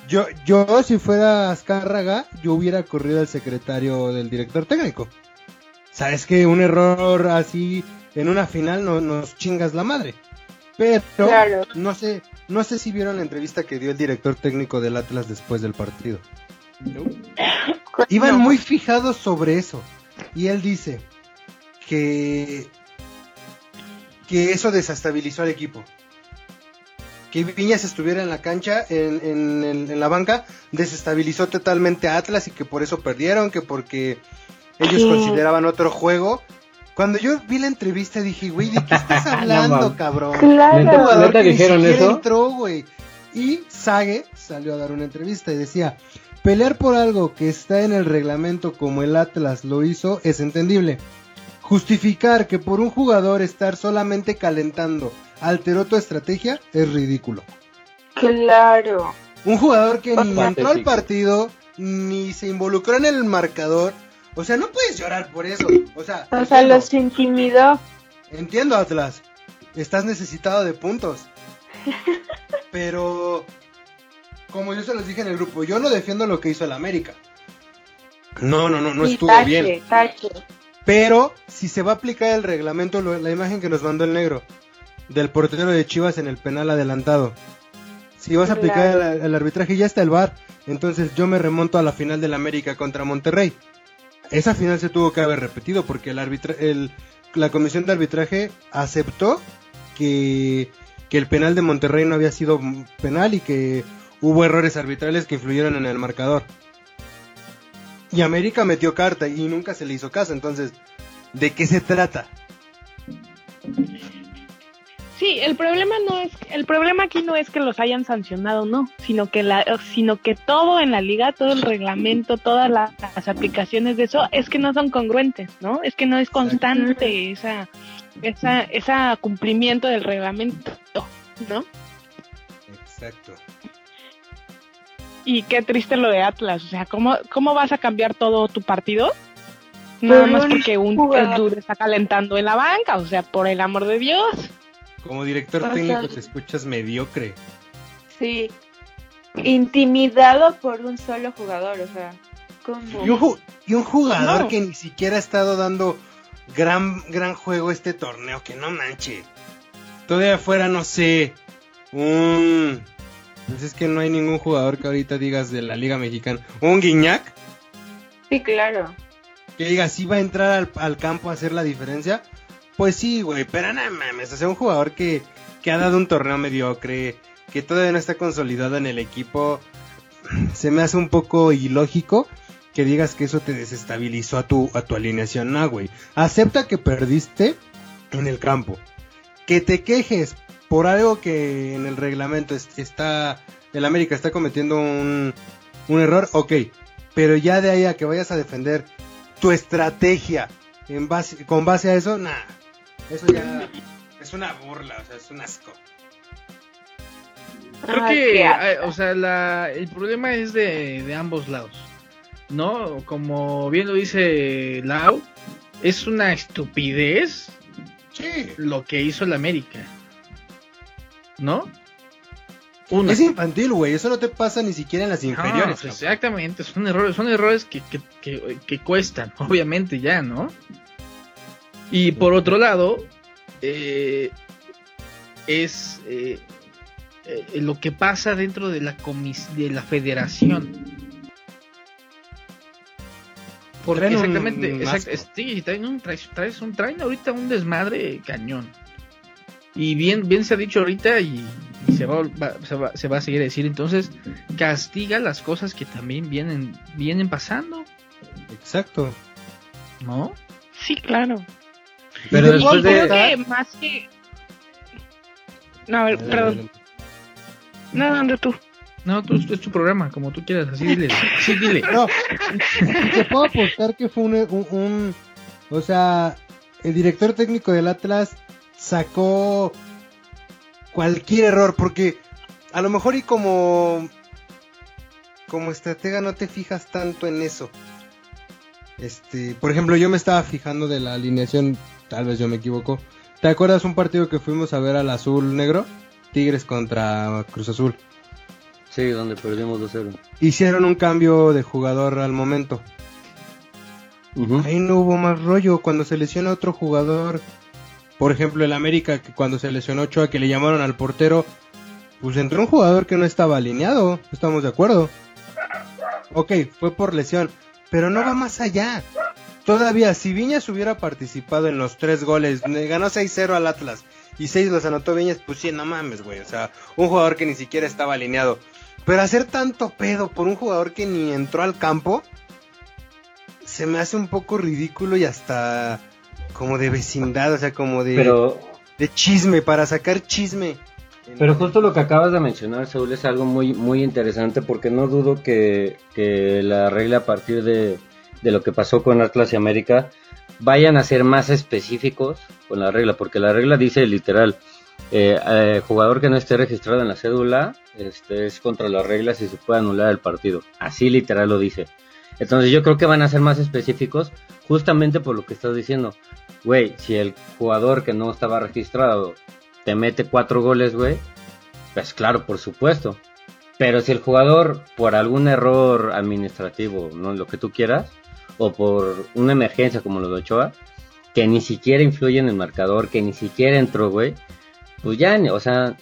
[0.07, 5.07] yo, yo si fuera Azcárraga, yo hubiera corrido al secretario del director técnico.
[5.91, 7.83] Sabes que un error así
[8.15, 10.15] en una final no nos chingas la madre.
[10.77, 11.03] Pero
[11.73, 15.27] no sé, no sé si vieron la entrevista que dio el director técnico del Atlas
[15.27, 16.19] después del partido.
[18.09, 19.81] Iban muy fijados sobre eso.
[20.35, 21.01] Y él dice
[21.87, 22.67] que,
[24.27, 25.83] que eso desestabilizó al equipo.
[27.37, 32.49] Que Viñas estuviera en la cancha, en, en, la banca, desestabilizó totalmente a Atlas y
[32.49, 34.17] que por eso perdieron, que porque
[34.79, 36.41] ellos consideraban otro juego.
[36.95, 40.35] Cuando yo vi la entrevista dije, güey, ¿de qué estás hablando, cabrón?
[40.39, 41.31] Claro.
[41.31, 42.09] que dijeron eso?
[42.09, 42.85] entró, güey.
[43.35, 45.95] Y Sage salió a dar una entrevista y decía,
[46.41, 50.97] Pelear por algo que está en el reglamento como el Atlas lo hizo es entendible.
[51.61, 57.43] Justificar que por un jugador estar solamente calentando alteró tu estrategia es ridículo.
[58.15, 59.13] Claro.
[59.45, 63.93] Un jugador que ni entró al partido ni se involucró en el marcador.
[64.35, 65.67] O sea, no puedes llorar por eso.
[65.95, 67.79] O sea, o sea los intimidó.
[68.31, 69.21] Entiendo, Atlas.
[69.75, 71.21] Estás necesitado de puntos.
[72.71, 73.45] Pero
[74.51, 76.71] como yo se los dije en el grupo, yo no defiendo lo que hizo el
[76.71, 77.13] América.
[78.41, 79.81] No, no, no, no estuvo bien.
[80.85, 84.41] Pero si se va a aplicar el reglamento, la imagen que nos mandó el negro
[85.09, 87.33] del portero de Chivas en el penal adelantado.
[88.19, 90.33] Si vas a aplicar el, arbitraje, ya está el VAR.
[90.65, 93.53] Entonces yo me remonto a la final del América contra Monterrey.
[94.31, 96.91] Esa final se tuvo que haber repetido porque el arbitra el,
[97.33, 99.41] la comisión de arbitraje aceptó
[99.97, 100.69] que,
[101.09, 102.59] que el penal de Monterrey no había sido
[103.01, 103.85] penal y que
[104.19, 106.43] hubo errores arbitrales que influyeron en el marcador.
[108.11, 110.33] Y América metió carta y nunca se le hizo caso.
[110.33, 110.71] Entonces,
[111.33, 112.27] ¿de qué se trata?
[115.17, 118.87] Sí, el problema no es el problema aquí no es que los hayan sancionado, no,
[118.99, 122.91] sino que la sino que todo en la liga, todo el reglamento, todas las,
[123.27, 125.81] aplicaciones de eso es que no son congruentes, ¿no?
[125.81, 127.67] Es que no es constante esa
[128.21, 130.77] esa esa cumplimiento del reglamento,
[131.49, 131.65] ¿no?
[132.69, 133.33] Exacto.
[135.25, 136.63] Y qué triste lo de Atlas.
[136.63, 139.11] O sea, ¿cómo, cómo vas a cambiar todo tu partido?
[139.99, 142.95] Nada más porque un dude está calentando en la banca.
[142.95, 144.51] O sea, por el amor de Dios.
[145.03, 147.33] Como director técnico te escuchas mediocre.
[148.19, 148.49] Sí.
[149.35, 151.79] Intimidado por un solo jugador.
[151.79, 152.13] O sea,
[152.65, 153.37] ¿cómo?
[153.65, 155.97] Y un, jugador que ni siquiera ha estado dando
[156.55, 158.43] gran, gran juego este torneo.
[158.43, 159.23] Que no manche.
[160.07, 161.33] Todavía fuera, no sé,
[161.91, 162.81] un
[163.47, 166.41] pues es que no hay ningún jugador que ahorita digas de la Liga Mexicana.
[166.59, 167.33] ¿Un Guiñac?
[168.29, 168.93] Sí, claro.
[169.57, 172.21] Que diga, si va a entrar al, campo a hacer la diferencia.
[172.77, 174.31] Pues sí, güey, pero no mames.
[174.31, 175.23] O sea, un jugador que,
[175.61, 177.17] que ha dado un torneo mediocre,
[177.51, 179.59] que todavía no está consolidado en el equipo.
[180.53, 182.27] Se me hace un poco ilógico
[182.73, 185.51] que digas que eso te desestabilizó a tu, a tu alineación.
[185.51, 185.89] No, güey.
[186.13, 187.55] Acepta que perdiste
[188.11, 188.77] en el campo.
[189.47, 190.35] Que te quejes
[190.69, 193.41] por algo que en el reglamento está,
[193.73, 195.33] el América está cometiendo un,
[195.87, 196.53] un error, ok,
[197.13, 198.85] pero ya de ahí a que vayas a defender
[199.39, 200.49] tu estrategia
[201.45, 202.45] con base a eso, nada,
[203.09, 203.69] eso ya
[204.21, 205.71] es una burla, o sea, es un asco.
[207.85, 211.77] Creo que, o sea, la, el problema es de, de ambos lados,
[212.49, 212.97] ¿no?
[213.05, 215.21] Como bien lo dice Lau,
[215.83, 217.49] es una estupidez
[218.13, 218.51] sí.
[218.57, 219.85] lo que hizo el América.
[221.39, 221.69] ¿no?
[223.09, 225.83] Es infantil, güey, eso no te pasa ni siquiera en las inferiores.
[225.83, 227.81] exactamente, son errores, son errores que,
[228.21, 230.49] que, cuestan, obviamente ya, ¿no?
[231.91, 233.05] Y por otro lado,
[233.61, 234.31] eh,
[235.47, 236.39] es eh,
[237.25, 238.95] eh, lo que pasa dentro de la
[239.55, 240.97] de la federación.
[243.85, 244.85] Porque exactamente,
[245.33, 248.69] sí, traen un, traes, traes un, traen ahorita un desmadre cañón.
[249.73, 251.45] Y bien, bien se ha dicho ahorita y,
[251.95, 252.23] se, va,
[252.95, 253.65] se, va, a seguir a decir.
[253.65, 254.11] Entonces,
[254.57, 257.85] castiga las cosas que también vienen, vienen pasando.
[258.51, 259.13] Exacto.
[260.05, 260.33] ¿No?
[260.73, 261.45] Sí, claro.
[262.29, 263.07] Pero después de...
[263.07, 264.09] que más que...
[265.87, 266.69] No, a ver, perdón.
[267.93, 268.53] No, no, tú.
[269.05, 271.07] No, tú, es tu programa, como tú quieras, así dile.
[271.39, 271.81] Sí, dile.
[271.93, 272.07] No,
[273.13, 275.15] te puedo apostar que fue un,
[275.69, 276.35] O sea,
[276.83, 278.35] el director técnico del Atlas
[278.75, 279.71] sacó
[280.91, 282.17] cualquier error, porque
[282.73, 284.09] a lo mejor y como
[285.47, 287.69] como estratega no te fijas tanto en eso.
[288.97, 291.77] Este, por ejemplo, yo me estaba fijando de la alineación,
[292.09, 292.99] tal vez yo me equivoco.
[293.41, 295.85] ¿Te acuerdas un partido que fuimos a ver al azul negro?
[296.31, 297.95] Tigres contra Cruz Azul.
[298.89, 300.17] Sí, donde perdimos 2-0.
[300.39, 302.81] Hicieron un cambio de jugador al momento.
[304.65, 305.79] Ahí no hubo más rollo.
[305.79, 307.41] Cuando se lesiona otro jugador,
[308.17, 311.45] Por ejemplo, el América, que cuando se lesionó Ochoa, que le llamaron al portero,
[312.21, 315.09] pues entró un jugador que no estaba alineado, estamos de acuerdo.
[316.33, 317.49] Ok, fue por lesión,
[317.91, 319.03] pero no va más allá.
[319.67, 324.05] Todavía, si Viñas hubiera participado en los tres goles, ganó 6-0 al Atlas
[324.39, 326.39] y 6 los anotó Viñas, pues sí, no mames, güey.
[326.39, 328.59] O sea, un jugador que ni siquiera estaba alineado.
[329.03, 332.23] Pero hacer tanto pedo por un jugador que ni entró al campo,
[333.65, 335.99] se me hace un poco ridículo y hasta
[336.53, 338.53] como de vecindad, o sea, como de,
[338.97, 340.77] de chisme, para sacar chisme.
[341.37, 345.07] Pero justo lo que acabas de mencionar, Saúl, es algo muy, muy interesante porque no
[345.07, 347.99] dudo que, que la regla a partir de,
[348.41, 350.09] de lo que pasó con Atlas y América
[350.59, 354.57] vayan a ser más específicos con la regla, porque la regla dice literal,
[355.11, 359.41] eh, eh, jugador que no esté registrado en la cédula este, es contra las reglas
[359.41, 360.61] y se puede anular el partido.
[360.79, 361.87] Así literal lo dice.
[362.39, 364.31] Entonces yo creo que van a ser más específicos
[364.67, 366.13] justamente por lo que estás diciendo.
[366.63, 369.33] Güey, si el jugador que no estaba registrado
[369.85, 371.17] te mete cuatro goles, güey,
[371.93, 373.17] pues claro, por supuesto.
[373.77, 378.11] Pero si el jugador, por algún error administrativo, no lo que tú quieras,
[378.57, 380.73] o por una emergencia como lo de Ochoa,
[381.33, 384.33] que ni siquiera influye en el marcador, que ni siquiera entró, güey,
[385.03, 385.95] pues ya, o sea,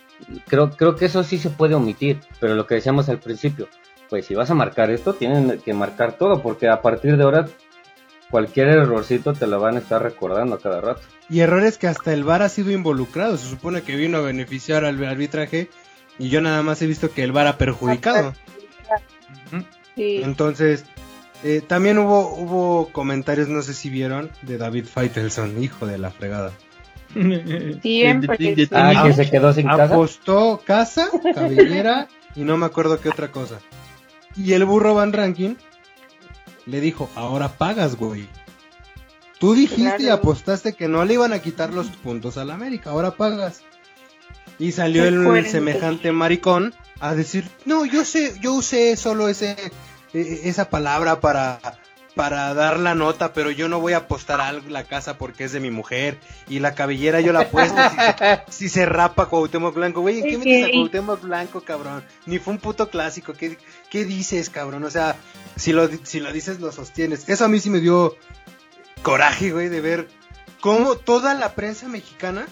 [0.47, 3.67] creo, creo que eso sí se puede omitir, pero lo que decíamos al principio,
[4.09, 7.47] pues si vas a marcar esto, tienen que marcar todo, porque a partir de ahora
[8.29, 11.01] cualquier errorcito te lo van a estar recordando a cada rato.
[11.29, 14.85] Y errores que hasta el VAR ha sido involucrado, se supone que vino a beneficiar
[14.85, 15.69] al arbitraje
[16.17, 18.33] y yo nada más he visto que el VAR ha perjudicado.
[19.97, 20.85] Entonces,
[21.47, 26.10] eh, también hubo, hubo comentarios, no sé si vieron, de David Feitelson, hijo de la
[26.10, 26.53] fregada.
[27.13, 28.67] Siempre.
[28.71, 29.84] ah, que se quedó sin casa.
[29.84, 33.60] Apostó casa, cabellera y no me acuerdo qué otra cosa.
[34.36, 35.53] Y el burro Van Ranking
[36.65, 38.27] le dijo, ahora pagas, güey.
[39.38, 43.12] Tú dijiste y apostaste que no le iban a quitar los puntos al América, ahora
[43.12, 43.62] pagas.
[44.58, 49.55] Y salió el semejante maricón a decir, no, yo sé, yo usé solo ese
[50.15, 51.60] esa palabra para,
[52.15, 55.51] para dar la nota, pero yo no voy a apostar a la casa porque es
[55.51, 56.17] de mi mujer.
[56.47, 57.80] Y la cabellera yo la apuesto
[58.49, 60.01] si, se rapa Cuauhtémoc Blanco.
[60.01, 62.04] Güey, ¿en qué metes a Cuauhtémoc Blanco, cabrón?
[62.25, 63.34] Ni fue un puto clásico.
[63.34, 63.58] ¿Qué,
[63.89, 64.84] qué dices, cabrón?
[64.86, 65.15] O sea,
[65.56, 67.28] si lo, si lo dices, lo sostienes.
[67.28, 68.15] Eso a mí sí me dio
[69.01, 70.08] coraje, güey, de ver
[70.62, 72.47] cómo toda la prensa mexicana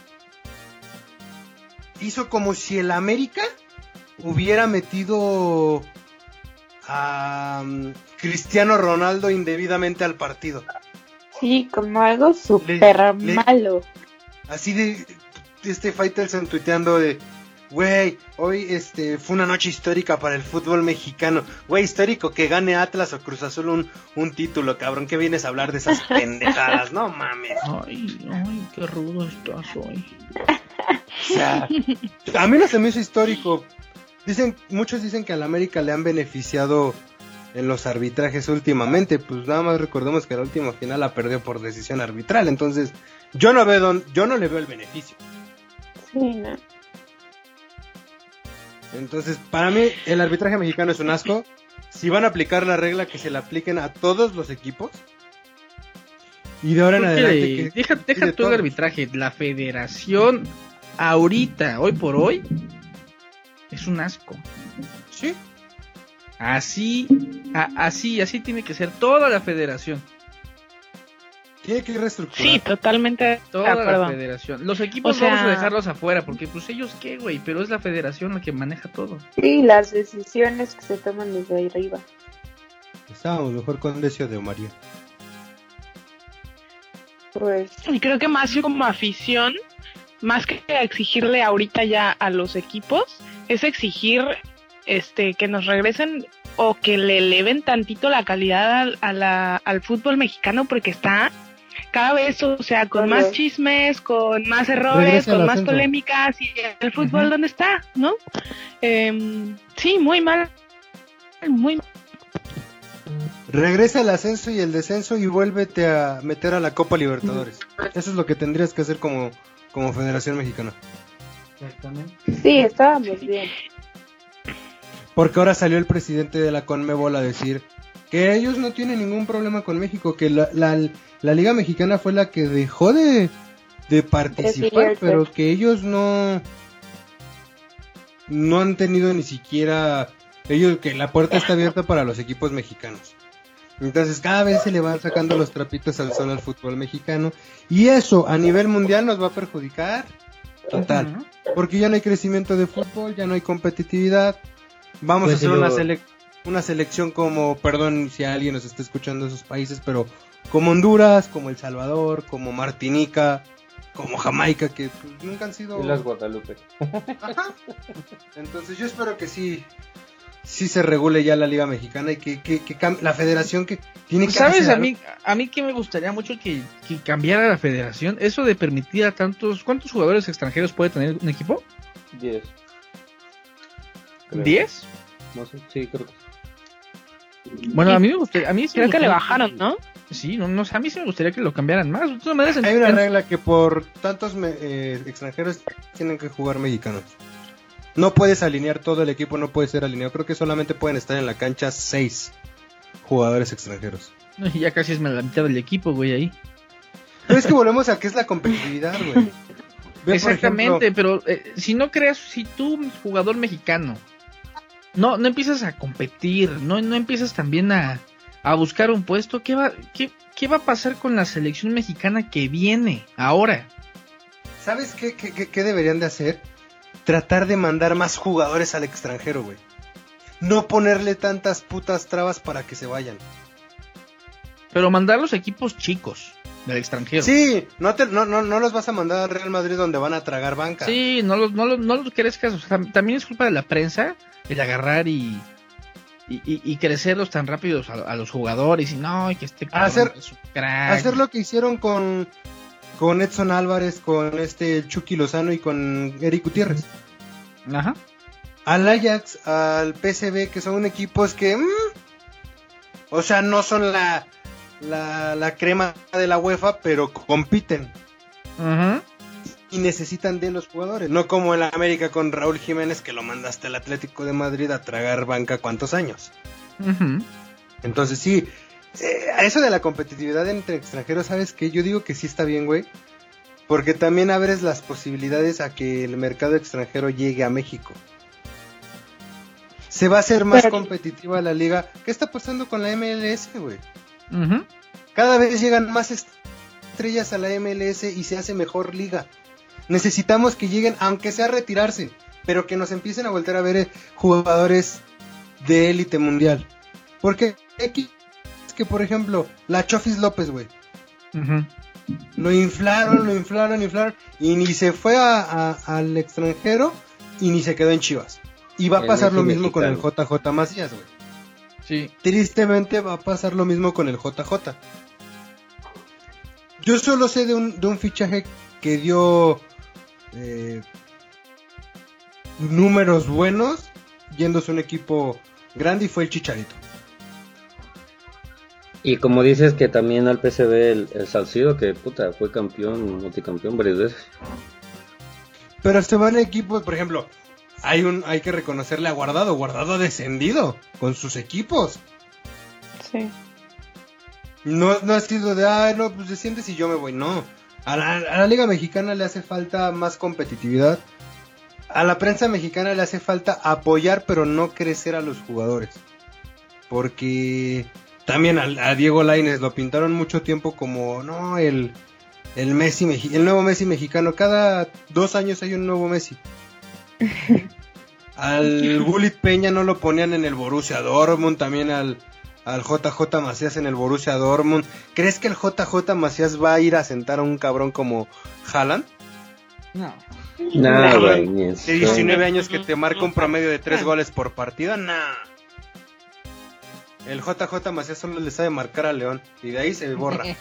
[2.00, 3.42] hizo como si el América
[4.20, 5.82] hubiera metido
[6.88, 10.64] a um, Cristiano Ronaldo indebidamente al partido.
[11.40, 13.82] Sí, como algo súper malo.
[14.48, 15.06] Así de
[15.64, 17.20] este Faitelson tuiteando de
[17.74, 21.44] Güey, hoy este fue una noche histórica para el fútbol mexicano.
[21.68, 25.08] Güey, histórico que gane Atlas o Cruz Azul un, un título, cabrón.
[25.08, 26.94] ¿Qué vienes a hablar de esas pendejadas?
[26.94, 27.58] No mames.
[27.88, 30.06] Ay, ay, qué rudo estás hoy.
[31.32, 31.68] O sea,
[32.38, 33.66] a mí no se me hizo histórico.
[34.26, 36.94] Dicen, muchos dicen que al América le han beneficiado
[37.54, 39.20] en los arbitrajes últimamente.
[39.20, 42.48] Pues nada más recordemos que la última final la perdió por decisión arbitral.
[42.48, 42.92] Entonces,
[43.34, 45.16] yo no veo yo no le veo el beneficio.
[46.12, 46.56] Sí, no.
[48.94, 51.44] Entonces, para mí, el arbitraje mexicano es un asco.
[51.90, 54.92] Si van a aplicar la regla, que se la apliquen a todos los equipos.
[56.62, 57.72] Y de ahora en adelante.
[57.76, 59.10] deja, deja todo el arbitraje.
[59.14, 60.44] La federación,
[60.98, 62.44] ahorita, hoy por hoy,
[63.74, 64.36] es un asco.
[65.12, 65.34] Sí.
[66.40, 67.08] Así,
[67.76, 70.02] así, así tiene que ser toda la federación.
[71.64, 72.52] Tiene que reestructurar.
[72.52, 73.40] Sí, totalmente.
[73.50, 74.66] Toda la federación.
[74.68, 78.34] Los equipos vamos a dejarlos afuera, porque pues ellos qué, güey, pero es la federación
[78.34, 79.18] la que maneja todo.
[79.36, 82.00] Sí, las decisiones que se toman desde ahí arriba.
[83.10, 84.70] Estábamos mejor con Decio de María.
[87.32, 87.72] Pues.
[87.88, 89.54] Y creo que más como afición,
[90.20, 93.20] más que exigirle ahorita ya a los equipos,
[93.54, 94.24] es exigir
[94.86, 100.92] este que nos regresen o que le eleven tantito la calidad al, fútbol mexicano porque
[100.92, 101.32] está
[101.92, 106.92] cada vez, o sea, con más chismes, con más errores, con más polémicas y el
[106.92, 108.14] fútbol dónde está, ¿no?
[108.82, 110.50] Em, sí, muy mal,
[111.48, 111.86] muy mal.
[113.52, 117.60] Regresa el ascenso y el descenso y vuélvete a meter a la Copa Libertadores.
[117.94, 119.30] Eso es lo que tendrías que hacer como,
[119.72, 120.74] como Federación Mexicana.
[122.42, 123.50] Sí, estábamos bien.
[125.16, 127.62] Porque ahora salió el presidente de la Conmebol a decir
[128.10, 132.30] que ellos no tienen ningún problema con México, que la, la, Liga Mexicana fue la
[132.30, 133.30] que dejó de,
[133.90, 136.42] de participar, pero que ellos no
[138.28, 140.10] no han tenido ni siquiera
[140.50, 143.16] ellos que la puerta está abierta para los equipos mexicanos.
[143.80, 147.32] Entonces cada vez se le van sacando los trapitos al sol al fútbol mexicano
[147.70, 150.06] y eso a nivel mundial nos va a perjudicar
[150.70, 154.40] total, porque ya no hay crecimiento de fútbol, ya no hay competitividad.
[155.02, 155.70] Vamos a pues hacer una,
[156.46, 160.06] una selección como, perdón si alguien nos está escuchando de esos países, pero
[160.50, 163.44] como Honduras, como El Salvador, como Martinica,
[163.94, 164.90] como Jamaica, que
[165.22, 165.82] nunca han sido...
[165.82, 166.58] Y las Guadalupe.
[168.36, 169.64] Entonces yo espero que sí,
[170.44, 172.62] sí se regule ya la Liga Mexicana y que, que,
[173.02, 174.34] la federación que tiene que...
[174.34, 174.70] ¿Sabes?
[174.70, 178.56] A mí, a mí que me gustaría mucho que, que, cambiara la federación, eso de
[178.56, 179.64] permitir a tantos...
[179.64, 181.64] ¿Cuántos jugadores extranjeros puede tener un equipo?
[182.20, 182.44] Diez.
[184.32, 184.84] ¿Diez?
[185.36, 186.14] No sé, sí, creo que
[187.70, 188.50] Bueno, a mí me gustaría...
[188.50, 189.78] A mí creo que le bajaron, ¿no?
[190.12, 192.10] Sí, no, no, a mí sí me gustaría que lo cambiaran más.
[192.64, 195.62] Hay una regla que por tantos eh, extranjeros
[195.96, 197.04] tienen que jugar mexicanos.
[197.96, 200.12] No puedes alinear todo el equipo, no puede ser alineado.
[200.12, 202.32] Creo que solamente pueden estar en la cancha seis
[203.04, 204.12] jugadores extranjeros.
[204.56, 206.32] Ya casi es la mitad del equipo, güey, ahí.
[207.28, 209.32] Pero es que volvemos a que es la competitividad, güey.
[210.08, 213.96] Exactamente, pero eh, si no creas, si tú, jugador mexicano,
[214.96, 218.00] no, no empiezas a competir, no, no empiezas también a,
[218.44, 222.30] a buscar un puesto, ¿qué va, qué, qué va a pasar con la selección mexicana
[222.30, 223.68] que viene ahora?
[224.62, 226.42] ¿Sabes qué, qué, qué, deberían de hacer?
[227.04, 229.58] Tratar de mandar más jugadores al extranjero, güey.
[230.40, 233.18] No ponerle tantas putas trabas para que se vayan.
[234.72, 236.34] Pero mandar los equipos chicos
[236.66, 237.24] del extranjero.
[237.24, 240.14] Sí, no, te, no, no, no los vas a mandar al Real Madrid donde van
[240.14, 240.86] a tragar banca.
[240.86, 242.58] Sí, no los, no, no los quieres caso.
[242.92, 244.16] también es culpa de la prensa
[244.50, 245.40] el agarrar y
[246.28, 250.14] y, crecerlos tan rápidos a, los jugadores y no, y que este hacer,
[250.56, 252.28] hacer lo que hicieron con
[253.00, 256.84] con Edson Álvarez, con este Chucky Lozano y con Eric Gutiérrez.
[257.74, 257.96] Ajá.
[258.66, 261.68] Al Ajax, al PSV, que son equipos que, mm,
[263.10, 264.26] o sea, no son la,
[264.82, 267.92] la, la crema de la UEFA, pero compiten.
[268.60, 269.02] Ajá
[269.74, 271.10] y necesitan de los jugadores.
[271.10, 274.82] No como el América con Raúl Jiménez que lo mandaste al Atlético de Madrid a
[274.82, 276.32] tragar banca cuántos años.
[277.82, 278.48] Entonces sí,
[279.02, 281.72] eh, a eso de la competitividad entre extranjeros, ¿sabes qué?
[281.72, 282.86] Yo digo que sí está bien, güey.
[283.68, 287.94] Porque también abres las posibilidades a que el mercado extranjero llegue a México.
[289.90, 291.90] Se va a hacer más competitiva la liga.
[292.04, 293.78] ¿Qué está pasando con la MLS, güey?
[295.14, 299.28] Cada vez llegan más estrellas a la MLS y se hace mejor liga.
[299.88, 302.10] Necesitamos que lleguen, aunque sea a retirarse,
[302.46, 305.00] pero que nos empiecen a volver a ver eh, jugadores
[305.68, 306.68] de élite mundial.
[307.22, 307.56] Porque
[308.74, 310.68] que, por ejemplo, la Chofis López, güey.
[312.36, 314.16] Lo inflaron, lo inflaron, lo inflaron.
[314.40, 316.94] Y ni se fue al extranjero
[317.40, 318.40] y ni se quedó en Chivas.
[318.78, 321.04] Y va a pasar lo mismo con el JJ Macías, güey.
[321.86, 322.12] Sí.
[322.22, 324.76] Tristemente va a pasar lo mismo con el JJ.
[326.82, 328.44] Yo solo sé de un, de un fichaje
[328.82, 329.62] que dio
[330.34, 330.82] eh,
[332.60, 333.90] números buenos,
[334.38, 335.40] yéndose un equipo
[335.76, 336.76] grande y fue el Chicharito.
[339.04, 343.78] Y como dices que también al PCB el, el Salcido, que puta, fue campeón, multicampeón
[343.78, 344.28] varias veces.
[345.82, 347.28] Pero se van equipos, por ejemplo,
[347.82, 352.00] hay un hay que reconocerle a Guardado, Guardado descendido con sus equipos.
[353.12, 353.30] Sí.
[354.64, 357.44] No, no ha sido de, ah, no, pues desciendes y yo me voy, no.
[357.84, 361.00] A la, Liga Mexicana le hace falta más competitividad.
[361.90, 365.90] A la prensa mexicana le hace falta apoyar, pero no crecer a los jugadores.
[366.88, 367.86] Porque
[368.26, 371.92] también a, Diego Laines lo pintaron mucho tiempo como, no, el,
[372.56, 374.34] el Messi, el nuevo Messi mexicano.
[374.34, 376.38] Cada dos años hay un nuevo Messi.
[378.36, 382.18] al Bullet Peña no lo ponían en el Borussia Dortmund, también al,
[382.66, 384.86] al JJ Macías en el Borussia Dortmund.
[385.14, 388.28] ¿Crees que el JJ Macías va a ir a sentar a un cabrón como
[388.72, 389.06] Haaland?
[389.94, 390.14] No.
[390.74, 391.28] No.
[391.30, 395.14] De 19 años que te marca un promedio de 3 goles por partido, no.
[397.28, 400.44] El JJ Macías solo le sabe marcar a León y de ahí se borra.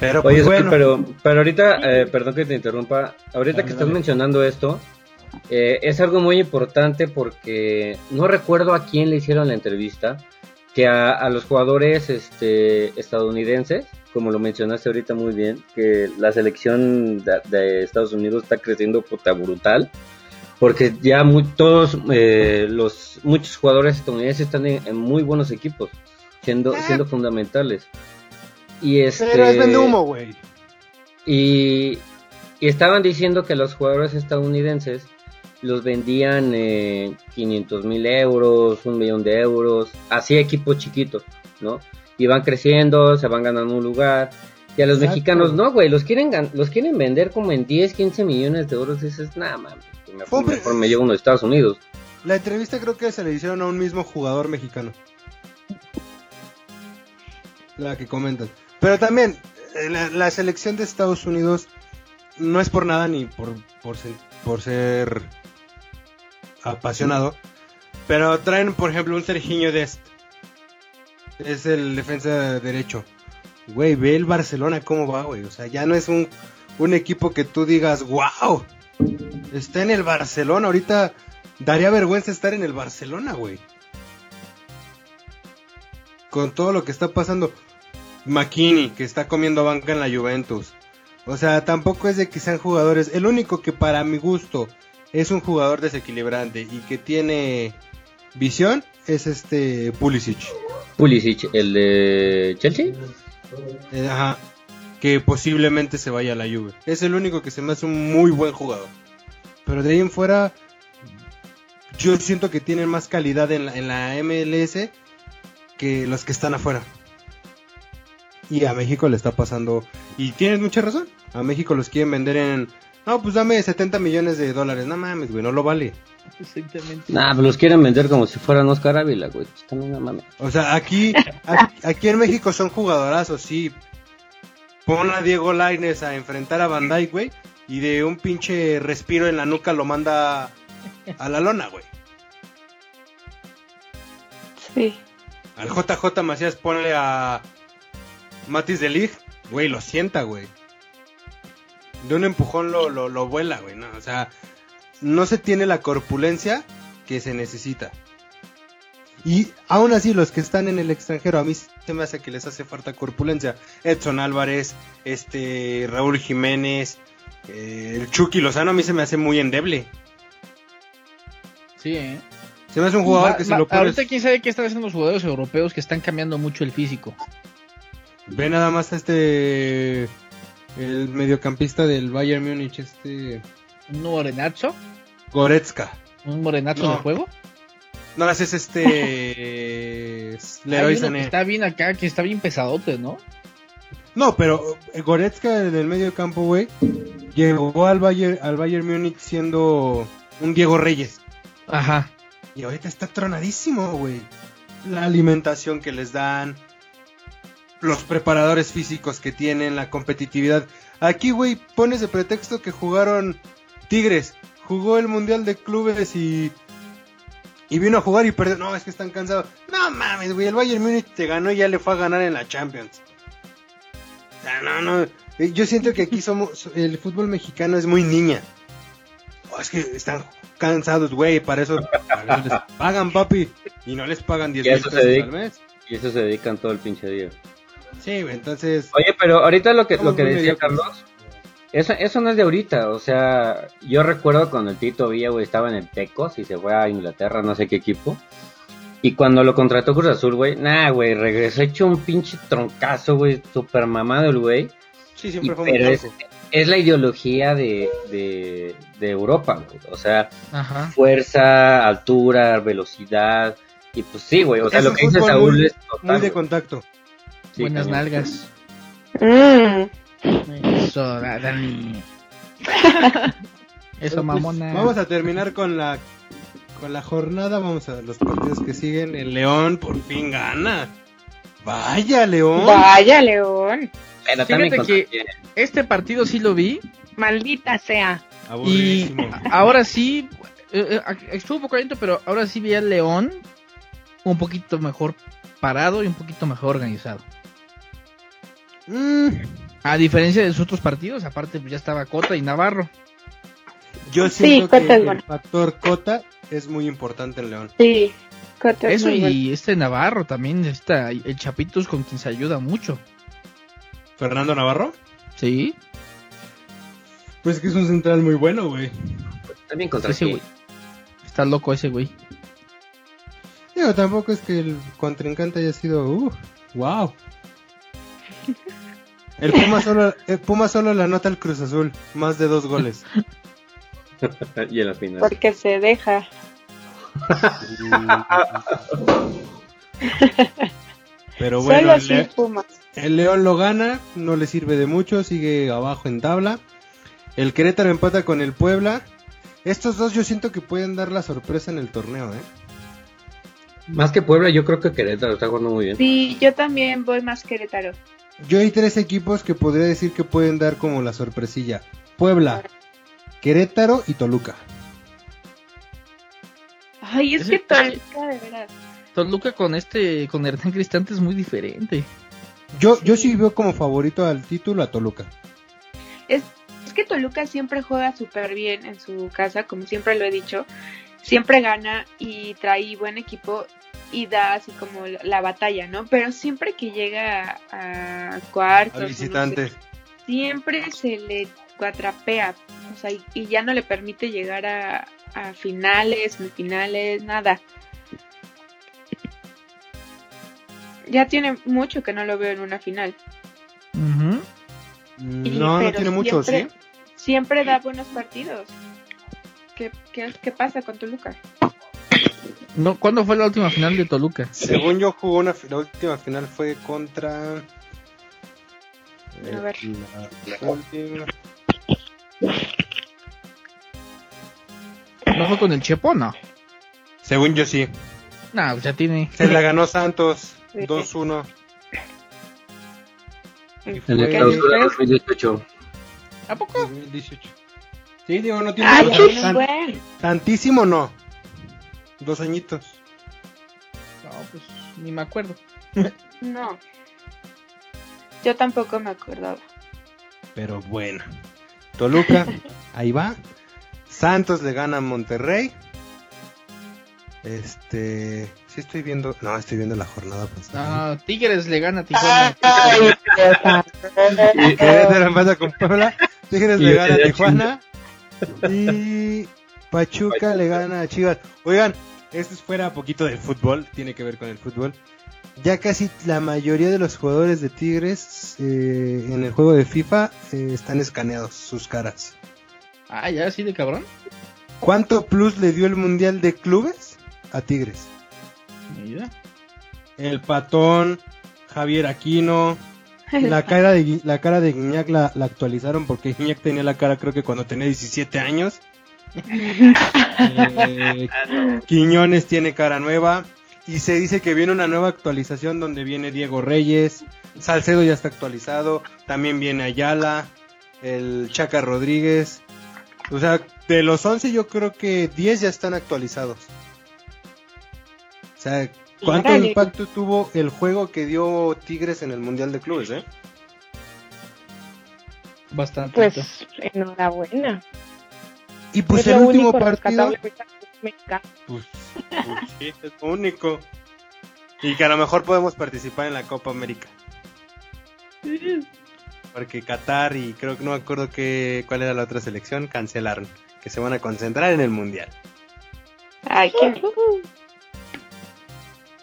[0.00, 0.70] pero, pues, bueno.
[0.70, 4.80] pero, pero ahorita, eh, perdón que te interrumpa, ahorita que estás mencionando esto,
[5.50, 10.16] eh, es algo muy importante porque no recuerdo a quién le hicieron la entrevista,
[10.74, 17.22] que a, los jugadores este, estadounidenses, como lo mencionaste ahorita muy bien, que la selección
[17.24, 19.90] de, Estados Unidos está creciendo puta brutal,
[20.62, 21.24] porque ya
[21.56, 25.90] todos eh, los muchos jugadores estadounidenses están en, muy buenos equipos,
[26.44, 26.80] siendo, ah.
[26.86, 27.88] siendo fundamentales.
[28.80, 30.36] Y este, Pero es de humo, güey.
[31.26, 31.98] Y,
[32.60, 35.02] y estaban diciendo que los jugadores estadounidenses
[35.62, 41.24] los vendían eh, 500 mil euros, un millón de euros, así equipos chiquitos,
[41.60, 41.80] ¿no?
[42.18, 44.30] Y van creciendo, se van ganando un lugar.
[44.76, 48.24] Y a los mexicanos no, güey, los quieren los quieren vender como en 10, 15
[48.24, 49.02] millones de euros.
[49.02, 51.78] Y dices, nada, mames, mejor, mejor me llevo uno de Estados Unidos.
[52.24, 54.92] La entrevista creo que se le hicieron a un mismo jugador mexicano.
[57.76, 58.48] La que comentan.
[58.80, 59.36] Pero también,
[59.74, 61.68] eh, la, selección de Estados Unidos
[62.38, 64.12] no es por nada ni por, por, ser,
[64.44, 65.22] por ser
[66.62, 67.34] apasionado.
[68.06, 70.00] Pero traen, por ejemplo, un Serginho Dest.
[71.38, 73.04] Es el defensa de derecho.
[73.68, 75.44] Güey, ve el Barcelona cómo va, güey.
[75.44, 76.28] O sea, ya no es un,
[76.78, 78.64] un equipo que tú digas, wow.
[79.52, 80.66] Está en el Barcelona.
[80.66, 81.12] Ahorita
[81.58, 83.58] daría vergüenza estar en el Barcelona, güey.
[86.30, 87.52] Con todo lo que está pasando.
[88.24, 90.72] Makini, que está comiendo banca en la Juventus.
[91.26, 93.10] O sea, tampoco es de que sean jugadores.
[93.14, 94.68] El único que para mi gusto
[95.12, 97.74] es un jugador desequilibrante y que tiene
[98.34, 100.38] visión es este Pulisic.
[100.96, 102.92] Pulisic, el de Chelsea.
[103.92, 104.38] Eh, ajá.
[105.02, 106.72] Que posiblemente se vaya a la Juve.
[106.86, 108.86] Es el único que se me hace un muy buen jugador.
[109.66, 110.52] Pero de ahí en fuera,
[111.98, 114.90] yo siento que tienen más calidad en la, en la MLS
[115.76, 116.82] que los que están afuera.
[118.48, 119.84] Y a México le está pasando.
[120.16, 121.08] Y tienes mucha razón.
[121.32, 122.68] A México los quieren vender en.
[123.04, 124.86] No, pues dame 70 millones de dólares.
[124.86, 125.94] No mames, güey, no lo vale.
[126.38, 127.12] Exactamente.
[127.12, 129.48] Nah, pero los quieren vender como si fueran Oscar Ávila, güey.
[130.38, 131.12] O sea, aquí,
[131.82, 133.72] aquí, en México son jugadorazos, sí.
[134.86, 137.32] Pon a Diego Laines a enfrentar a Dyke, güey.
[137.68, 140.50] Y de un pinche respiro en la nuca lo manda
[141.18, 141.84] a la lona, güey.
[144.74, 144.98] Sí.
[145.56, 147.40] Al JJ Macías ponle a
[148.48, 149.10] Matis de Lig,
[149.50, 150.46] güey, lo sienta, güey.
[152.08, 153.86] De un empujón lo, lo, vuela, güey, ¿no?
[153.96, 154.28] O sea,
[155.00, 156.64] no se tiene la corpulencia
[157.06, 157.92] que se necesita.
[159.24, 162.30] Y aún así, los que están en el extranjero, a mí se me hace que
[162.30, 163.56] les hace falta corpulencia.
[163.84, 166.98] Edson Álvarez, este, Raúl Jiménez,
[167.48, 169.86] eh, el Chucky Lozano, a mí se me hace muy endeble.
[171.76, 172.18] Sí, ¿eh?
[172.72, 173.80] Se me hace un jugador que se lo pones...
[173.80, 177.14] Ahorita quién sabe qué están haciendo los jugadores europeos que están cambiando mucho el físico.
[178.28, 180.08] Ve nada más a este.
[180.78, 183.42] El mediocampista del Bayern Múnich, este.
[183.92, 184.74] ¿Un morenazo?
[185.32, 185.92] Goretzka.
[186.24, 187.28] ¿Un morenazo de juego?
[188.16, 190.38] No, ese es este.
[190.64, 191.22] Leroy Sané.
[191.22, 193.18] está bien acá, que está bien pesadote, ¿no?
[194.14, 196.68] No, pero eh, Goretzka del medio campo, güey,
[197.34, 200.06] llegó al Bayern, al Bayern Múnich siendo
[200.40, 201.20] un Diego Reyes.
[201.66, 202.10] Ajá.
[202.54, 204.20] Y ahorita está tronadísimo, güey.
[204.88, 206.56] La alimentación que les dan,
[207.80, 210.66] los preparadores físicos que tienen, la competitividad.
[211.00, 213.38] Aquí, güey, pones de pretexto que jugaron
[213.88, 214.34] Tigres,
[214.64, 216.52] jugó el Mundial de Clubes y
[217.72, 218.58] y vino a jugar y perdió.
[218.58, 219.46] No, es que están cansados.
[219.72, 222.34] No mames, güey, el Bayern Múnich te ganó y ya le fue a ganar en
[222.34, 223.00] la Champions.
[224.38, 225.08] O sea, no, no.
[225.38, 228.42] Eh, yo siento que aquí somos el fútbol mexicano es muy niña.
[229.50, 230.22] Oh, es que están
[230.58, 233.48] cansados, güey, para eso les pagan, papi,
[233.86, 235.60] y no les pagan 10 mil pesos al mes.
[235.88, 237.30] Y eso se dedican todo el pinche día.
[238.02, 238.90] Sí, entonces.
[238.94, 241.06] Oye, pero ahorita lo que, lo que decía Carlos,
[241.72, 242.90] eso, eso no es de ahorita.
[242.90, 246.58] O sea, yo recuerdo cuando el Tito Villa, güey, estaba en el Tecos y se
[246.58, 248.16] fue a Inglaterra, no sé qué equipo.
[249.00, 253.42] Y cuando lo contrató Cruz Azul, güey, nah, güey, regresó hecho un pinche troncazo, güey,
[253.52, 254.70] super mamado el güey.
[255.16, 256.06] Sí, siempre fue pero es,
[256.50, 259.80] es, la ideología de, de, de Europa, güey.
[259.90, 260.28] O sea,
[260.94, 263.56] fuerza, altura, velocidad.
[263.94, 266.82] Y pues sí, güey, o sea, lo que dice Saúl es total, Muy de contacto.
[267.58, 268.48] Buenas nalgas.
[269.20, 270.01] Mm.
[270.22, 272.02] Eso, Dani.
[274.00, 274.72] Eso, mamona.
[274.72, 275.98] vamos a terminar con la
[276.80, 277.58] con la jornada.
[277.58, 279.14] Vamos a los partidos que siguen.
[279.14, 280.88] El León por fin gana.
[281.64, 282.66] Vaya, León.
[282.66, 283.90] Vaya, León.
[284.24, 285.08] Fíjate que
[285.54, 286.80] este partido sí lo vi.
[287.16, 288.22] Maldita sea.
[288.64, 289.14] Y
[289.50, 290.28] ahora sí,
[290.72, 293.32] eh, eh, estuvo un poco lento, pero ahora sí vi al León
[294.24, 295.14] un poquito mejor
[295.60, 297.20] parado y un poquito mejor organizado.
[298.86, 299.28] Mm.
[299.82, 302.88] A diferencia de los otros partidos, aparte pues, ya estaba Cota y Navarro.
[304.12, 307.70] Yo siento que el factor Cota es muy importante en León.
[307.78, 308.12] Sí,
[308.60, 312.98] Cota Eso y este Navarro también, está, el Chapitos con quien se ayuda mucho.
[314.16, 314.92] ¿Fernando Navarro?
[315.34, 315.74] Sí.
[317.42, 318.90] Pues que es un central muy bueno, güey.
[319.68, 320.42] También contra ese güey.
[321.26, 322.08] Está loco ese güey.
[323.74, 326.30] Digo, tampoco es que el contrincante haya sido, uh,
[326.74, 327.12] wow.
[329.42, 333.04] El Puma solo, el Puma solo le anota al Cruz Azul, más de dos goles.
[334.70, 335.18] y en la final.
[335.18, 336.28] Porque se deja.
[341.40, 342.66] Pero bueno, Solo el, Pumas.
[342.94, 346.60] el León lo gana, no le sirve de mucho, sigue abajo en tabla.
[347.36, 349.02] El Querétaro empata con el Puebla.
[349.64, 352.40] Estos dos yo siento que pueden dar la sorpresa en el torneo, ¿eh?
[353.88, 355.96] Más que Puebla, yo creo que Querétaro está jugando muy bien.
[355.96, 357.90] Sí, yo también voy más Querétaro.
[358.48, 361.82] Yo hay tres equipos que podría decir que pueden dar como la sorpresilla.
[362.16, 362.62] Puebla,
[363.40, 364.54] Querétaro y Toluca.
[367.00, 368.70] Ay, es que Toluca, de veras.
[369.14, 372.04] Toluca con este, con Hernán Cristante es muy diferente.
[372.80, 375.26] Yo, yo sí veo como favorito al título a Toluca.
[376.28, 376.42] Es,
[376.86, 380.64] es que Toluca siempre juega súper bien en su casa, como siempre lo he dicho.
[381.22, 383.66] Siempre gana y trae buen equipo
[384.12, 386.06] y da así como la, la batalla, ¿no?
[386.06, 389.72] Pero siempre que llega a, a cuartos, no sé,
[390.26, 391.48] siempre se le
[391.78, 392.54] cuatrapea,
[392.94, 397.60] o sea, y, y ya no le permite llegar a, a finales, semifinales, nada.
[401.08, 403.14] Ya tiene mucho que no lo veo en una final.
[405.18, 406.78] Mm, Y- No, no tiene mucho, siempre- ¿sí?
[407.16, 408.68] Siempre da buenos partidos.
[409.76, 411.34] ¿Qué, qué, qué pasa con Toluca?
[412.76, 414.48] No, ¿Cuándo fue la última final de Toluca?
[414.50, 417.56] Según yo jugó una, la última final fue contra...
[417.56, 419.76] A ver.
[419.84, 420.28] La-
[420.60, 421.26] la última-
[425.26, 426.14] ¿No fue con el Chepo?
[426.14, 426.32] No.
[427.22, 427.88] Según yo sí.
[428.52, 429.30] No, pues ya tiene.
[429.34, 430.80] Se la ganó Santos Sí.
[430.80, 431.44] 2-1.
[433.84, 434.92] Y En el ¿Qué clausura dices?
[434.98, 435.62] 2018.
[436.48, 436.78] ¿A poco?
[436.80, 437.48] 2018.
[438.26, 440.00] Sí, digo, no tiene ¡Ay, buen!
[440.20, 441.12] tantísimo, no.
[442.24, 442.84] Dos añitos.
[444.24, 444.62] No, pues
[444.98, 445.54] ni me acuerdo.
[446.40, 446.78] No.
[448.44, 449.58] Yo tampoco me acordaba.
[450.54, 451.22] Pero bueno.
[451.96, 452.46] Toluca,
[452.94, 453.34] ahí va.
[454.08, 455.72] Santos le gana a Monterrey.
[457.42, 458.48] Este.
[458.68, 459.36] Sí estoy viendo.
[459.40, 461.12] No, estoy viendo la jornada pasada.
[461.12, 462.56] Ah, Tigres le gana a Tijuana.
[464.78, 466.14] Querétaro empata con Puebla.
[466.48, 467.80] Tigres le le gana a Tijuana.
[468.70, 469.48] Y
[469.92, 471.36] Pachuca le gana a Chivas.
[471.64, 471.92] Oigan,
[472.32, 473.86] esto es fuera poquito del fútbol.
[473.94, 474.94] Tiene que ver con el fútbol.
[475.62, 480.30] Ya casi la mayoría de los jugadores de Tigres eh, en el juego de FIFA
[480.52, 482.34] eh, están escaneados sus caras.
[483.10, 484.06] Ah, ya, así de cabrón.
[484.80, 487.18] ¿Cuánto plus le dio el Mundial de Clubes
[487.52, 488.06] a Tigres?
[488.98, 489.28] Mira.
[490.16, 491.20] El patón,
[491.68, 492.78] Javier Aquino,
[493.30, 497.18] la cara de, la cara de Guiñac la, la actualizaron porque Guiñac tenía la cara
[497.18, 498.80] creo que cuando tenía 17 años.
[499.34, 501.28] Eh,
[501.86, 503.44] Quiñones tiene cara nueva
[503.86, 507.24] y se dice que viene una nueva actualización donde viene Diego Reyes,
[507.58, 510.46] Salcedo ya está actualizado, también viene Ayala,
[511.02, 512.62] el Chaca Rodríguez.
[513.30, 516.58] O sea, de los 11 yo creo que 10 ya están actualizados.
[518.56, 518.90] O sea,
[519.24, 523.24] ¿cuánto impacto tuvo el juego que dio Tigres en el Mundial de Clubes, eh?
[525.72, 526.14] Bastante.
[526.14, 527.82] Pues enhorabuena.
[528.92, 530.32] Y pues Es el último partido,
[531.02, 531.42] mexicano.
[531.66, 531.84] pues,
[532.28, 533.80] pues sí, es lo único.
[534.82, 537.08] Y que a lo mejor podemos participar en la Copa América.
[539.52, 543.46] Porque Qatar y creo que no me acuerdo que, cuál era la otra selección, cancelaron.
[543.82, 545.28] Que se van a concentrar en el Mundial.
[546.48, 547.00] Ay, qué...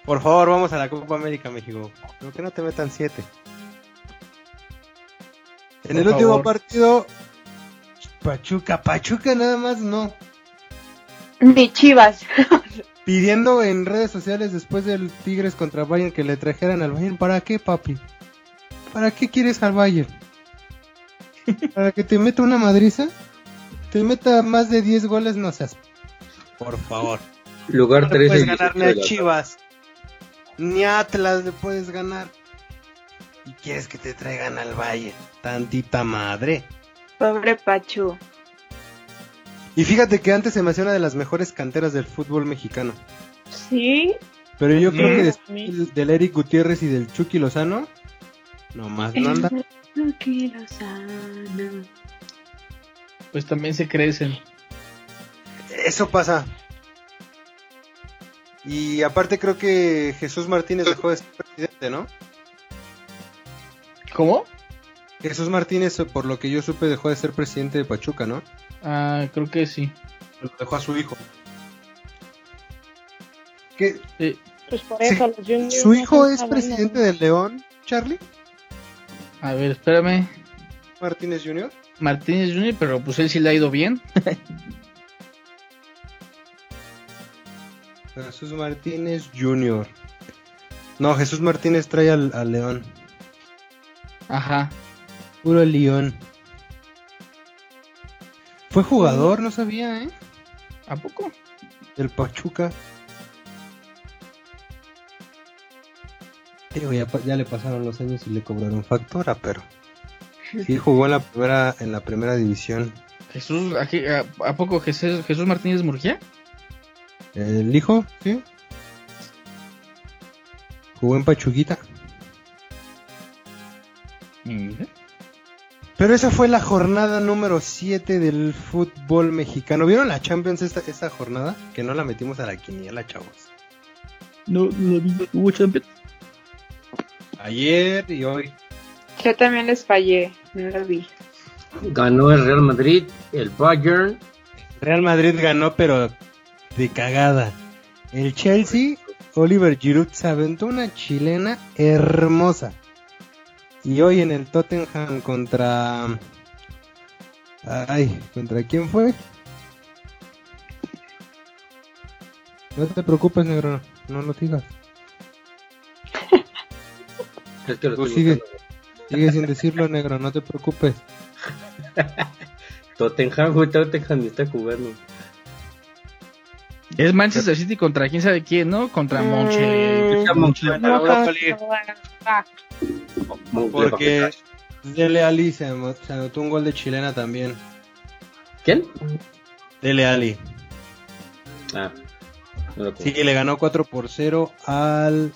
[0.06, 1.92] Por favor, vamos a la Copa América, México.
[2.20, 3.24] Pero que no te metan siete.
[5.84, 7.06] En Por el último partido,
[8.22, 10.14] Pachuca, Pachuca nada más no.
[11.40, 12.22] Ni Chivas.
[13.06, 17.18] Pidiendo en redes sociales después del Tigres contra Bayern que le trajeran al Bayern.
[17.18, 17.98] ¿Para qué, papi?
[18.94, 20.10] ¿Para qué quieres al Bayern?
[21.74, 23.08] ¿Para que te meta una madriza?
[23.92, 25.36] ¿Te meta más de 10 goles?
[25.36, 25.76] No seas...
[26.58, 27.20] Por favor.
[27.68, 28.28] Lugar No le 13.
[28.28, 29.58] puedes y ganar 18 ni de a la Chivas.
[30.58, 32.28] Ni a Atlas le puedes ganar.
[33.46, 35.14] Y quieres que te traigan al Valle.
[35.42, 36.66] Tantita madre.
[37.20, 38.18] Pobre Pachu.
[39.76, 42.94] Y fíjate que antes se me hacía una de las mejores canteras del fútbol mexicano.
[43.52, 44.16] Sí,
[44.58, 45.26] Pero yo creo que Mm.
[45.26, 47.88] después del- del Eric Gutiérrez y del Chucky Lozano,
[48.74, 49.50] nomás no anda.
[49.96, 51.86] Chucky Lozano.
[53.32, 54.38] Pues también se crecen.
[55.86, 56.46] Eso pasa.
[58.66, 62.06] Y aparte creo que Jesús Martínez dejó de ser presidente, ¿no?
[64.14, 64.44] ¿Cómo?
[65.22, 68.42] Jesús Martínez, eh, por lo que yo supe, dejó de ser presidente de Pachuca, ¿no?
[68.84, 69.92] Ah, creo que sí.
[70.42, 71.18] Lo dejó a su hijo.
[73.78, 74.00] ¿Qué?
[74.18, 74.40] Sí.
[75.70, 78.20] ¿Su hijo es presidente del León, Charlie?
[79.42, 80.28] A ver, espérame.
[81.02, 81.72] ¿Martínez Jr.?
[82.00, 84.02] Martínez Jr., pero pues él sí le ha ido bien.
[88.16, 89.88] Jesús Martínez Jr.
[91.00, 92.84] No, Jesús Martínez trae al, al León.
[94.28, 94.70] Ajá.
[95.44, 96.14] Puro León.
[98.70, 100.10] Fue jugador, no sabía, ¿eh?
[100.88, 101.32] ¿A poco?
[101.98, 102.72] Del Pachuca.
[106.74, 109.64] Digo, ya, ya le pasaron los años y le cobraron factura, pero
[110.66, 112.94] sí jugó en la primera, en la primera división.
[113.34, 116.20] Jesús, ¿a, qué- a- a poco Jesús, Jesús Martínez Murguía?
[117.34, 118.44] El hijo, sí.
[121.00, 121.78] Jugó en Pachuquita.
[126.00, 129.86] Pero esa fue la jornada número 7 del fútbol mexicano.
[129.86, 131.58] ¿Vieron la Champions esta, esta jornada?
[131.74, 133.28] Que no la metimos a la quiniela, chavos.
[134.48, 135.28] No, no vi.
[135.34, 135.86] ¿Hubo Champions?
[137.38, 138.54] Ayer y hoy.
[139.26, 141.06] Yo también les fallé, no lo vi.
[141.82, 144.18] Ganó el Real Madrid, el Bayern.
[144.80, 146.10] Real Madrid ganó, pero
[146.78, 147.52] de cagada.
[148.14, 148.96] El Chelsea,
[149.34, 152.72] Oliver Giroud se aventó una chilena hermosa.
[153.84, 156.08] Y hoy en el Tottenham contra...
[157.66, 159.14] Ay, ¿contra quién fue?
[162.78, 164.64] No te preocupes, negro, no lo digas.
[167.68, 168.42] Es que lo Tú estoy sigue,
[169.10, 170.96] sigue sin decirlo, negro, no te preocupes.
[172.98, 174.92] Tottenham, güey, Tottenham está jugando.
[176.98, 178.90] Es Manchester City contra quién sabe quién, ¿no?
[178.90, 180.26] Contra Monche.
[180.34, 180.80] Mm, Monche-
[183.72, 184.30] Porque
[184.84, 187.56] Dele Ali se, anotó un gol de chilena también.
[188.64, 188.86] ¿Quién?
[189.82, 190.38] Dele Ali.
[191.74, 191.92] Ah,
[192.76, 195.34] no Sí, le ganó 4 por 0 al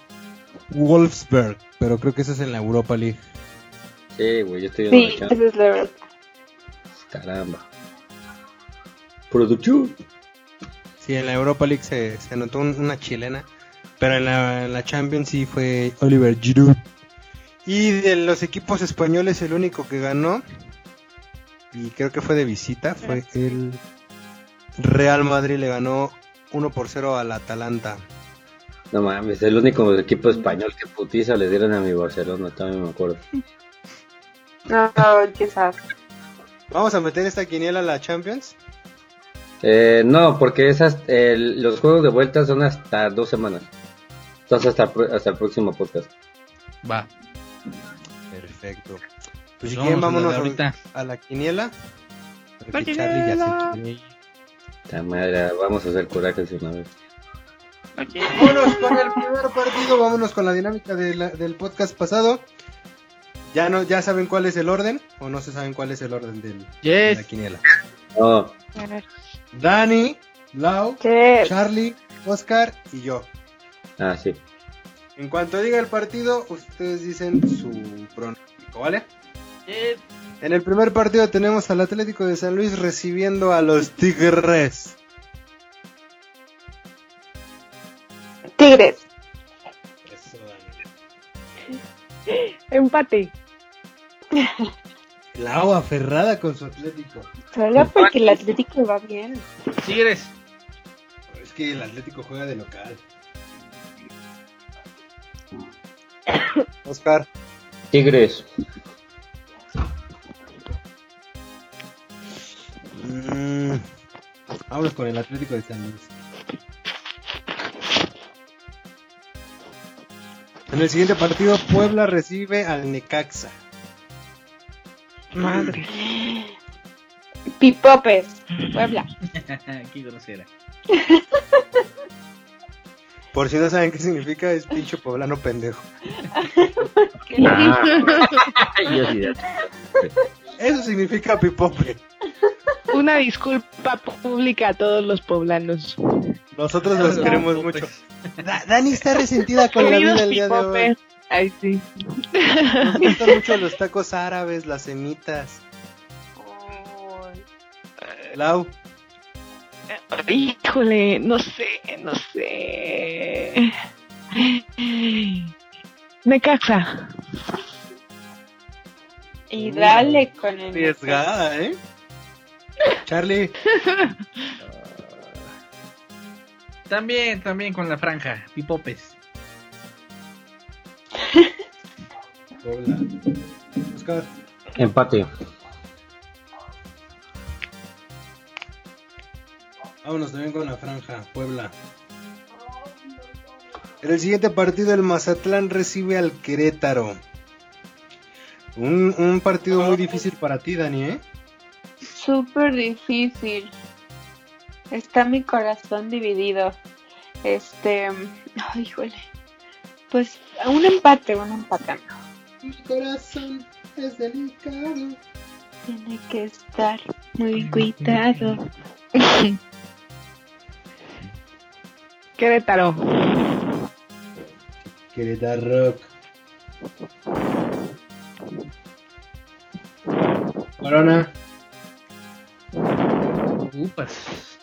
[0.69, 1.57] Wolfsburg.
[1.79, 3.19] Pero creo que eso es en la Europa League.
[4.17, 5.89] Sí, güey, yo estoy viendo Sí, esa es la verdad.
[7.11, 7.59] Caramba.
[9.29, 9.95] Producción.
[10.99, 13.43] Sí, en la Europa League se, se anotó un- una chilena.
[13.99, 16.75] Pero en la, en la Champions sí fue Oliver Giroud.
[17.65, 20.41] Y de los equipos españoles, el único que ganó,
[21.73, 23.71] y creo que fue de visita, fue el
[24.77, 25.57] Real Madrid.
[25.57, 26.11] Le ganó
[26.51, 27.97] 1 por 0 al Atalanta.
[28.91, 32.89] No mames, el único equipo español que putiza le dieron a mi Barcelona, también me
[32.89, 33.17] acuerdo.
[34.65, 35.33] No, sabe.
[36.69, 38.55] Vamos a meter esta quiniela a la Champions.
[39.61, 43.61] Eh, no, porque esas, el- los juegos de vuelta son hasta dos semanas.
[44.43, 46.11] Entonces hasta, hasta el próximo podcast.
[46.89, 47.07] Va.
[48.31, 48.97] Perfecto.
[49.59, 50.75] Pues si Vamos quieren, a la de vámonos ahorita.
[50.93, 51.71] a, a la quiniela.
[52.71, 52.93] La ya
[54.89, 56.87] se madre, vamos a hacer coraje de una vez.
[57.95, 62.41] Vámonos con el primer partido, vámonos con la dinámica de la- del podcast pasado.
[63.53, 66.11] Ya no, ya saben cuál es el orden, o no se saben cuál es el
[66.13, 67.59] orden del, de la quiniela.
[68.19, 68.51] No,
[69.59, 70.17] Dani,
[70.53, 71.43] Lau, ¿Qué?
[71.47, 71.95] Charlie,
[72.25, 73.23] Oscar y yo.
[73.99, 74.33] ah, sí.
[75.17, 79.03] En cuanto diga el partido, ustedes dicen su pronóstico, ¿vale?
[80.41, 84.95] En el primer partido tenemos al Atlético de San Luis recibiendo a los Tigres.
[88.57, 88.97] Tigres.
[92.71, 93.31] Empate.
[95.35, 97.21] Lau aferrada con su Atlético.
[97.53, 99.39] Solo porque el Atlético va bien.
[99.85, 100.25] Tigres.
[101.41, 102.97] Es que el Atlético juega de local.
[106.85, 107.27] Oscar.
[107.91, 108.43] Tigres.
[113.03, 113.75] Mm,
[114.69, 116.01] vámonos con el Atlético de San Luis.
[120.71, 123.51] En el siguiente partido, Puebla recibe al Necaxa.
[125.33, 125.85] Madre.
[127.59, 128.25] Pipopes.
[128.73, 129.05] Puebla.
[129.93, 130.45] Qué grosera.
[133.33, 135.81] Por si no saben qué significa, es pinche poblano pendejo.
[137.47, 137.81] Ah.
[138.83, 139.33] Ya.
[140.59, 141.97] Eso significa pipope.
[142.93, 145.95] Una disculpa pública a todos los poblanos.
[146.57, 147.87] Nosotros los queremos mucho.
[148.43, 150.97] Da- Dani está resentida con la vida el día de hoy.
[151.29, 151.79] Ay, sí.
[152.33, 155.59] Nos gustan mucho los tacos árabes, las semitas.
[158.35, 158.67] Lau,
[160.27, 161.67] Híjole, no sé,
[161.99, 163.71] no sé.
[166.25, 167.09] Necaxa.
[169.49, 170.69] Y dale con el.
[170.69, 171.75] arriesgada, ¿eh?
[173.05, 173.51] Charlie,
[176.89, 178.45] También, también con la franja.
[178.53, 179.15] Pipopes.
[182.63, 182.97] Puebla.
[183.95, 184.23] Oscar,
[184.77, 185.25] Empate.
[190.05, 191.71] Vámonos también con la franja, Puebla.
[194.01, 197.15] En el siguiente partido, el Mazatlán recibe al Querétaro.
[198.75, 201.19] Un, un partido muy difícil para ti, Dani, ¿eh?
[202.01, 203.69] Súper difícil.
[204.91, 206.73] Está mi corazón dividido.
[207.43, 208.07] Este.
[208.07, 209.15] Ay, híjole.
[210.09, 211.95] Pues un empate, un empate.
[212.61, 214.93] Mi corazón es delicado.
[215.85, 216.99] Tiene que estar
[217.33, 218.69] muy cuidado.
[222.37, 222.95] Querétaro.
[225.13, 225.95] Querétaro.
[230.79, 231.31] Corona.
[233.73, 234.57] Upas.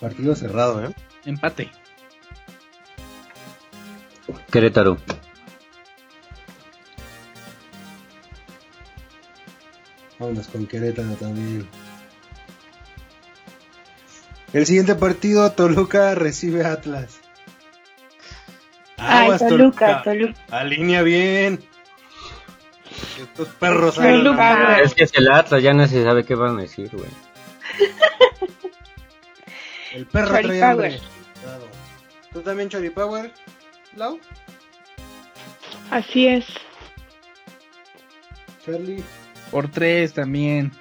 [0.00, 0.94] Partido cerrado, ¿eh?
[1.24, 1.70] Empate.
[4.50, 4.98] Querétaro.
[10.18, 11.68] Vámonos con Querétaro también.
[14.56, 17.20] El siguiente partido, Toluca recibe a Atlas.
[18.96, 20.40] Ay, Aguas, Toluca, Toluca.
[20.50, 21.62] Alinea bien.
[23.20, 24.80] Estos perros ahí Toluca.
[24.80, 27.10] Es que es el Atlas, ya no se sabe qué van a decir, güey.
[29.92, 31.00] El perro trae hambre.
[32.32, 33.30] ¿Tú también Choripower,
[33.94, 34.18] Lau?
[35.90, 36.46] Así es.
[38.64, 39.04] Charlie.
[39.50, 40.72] Por tres también.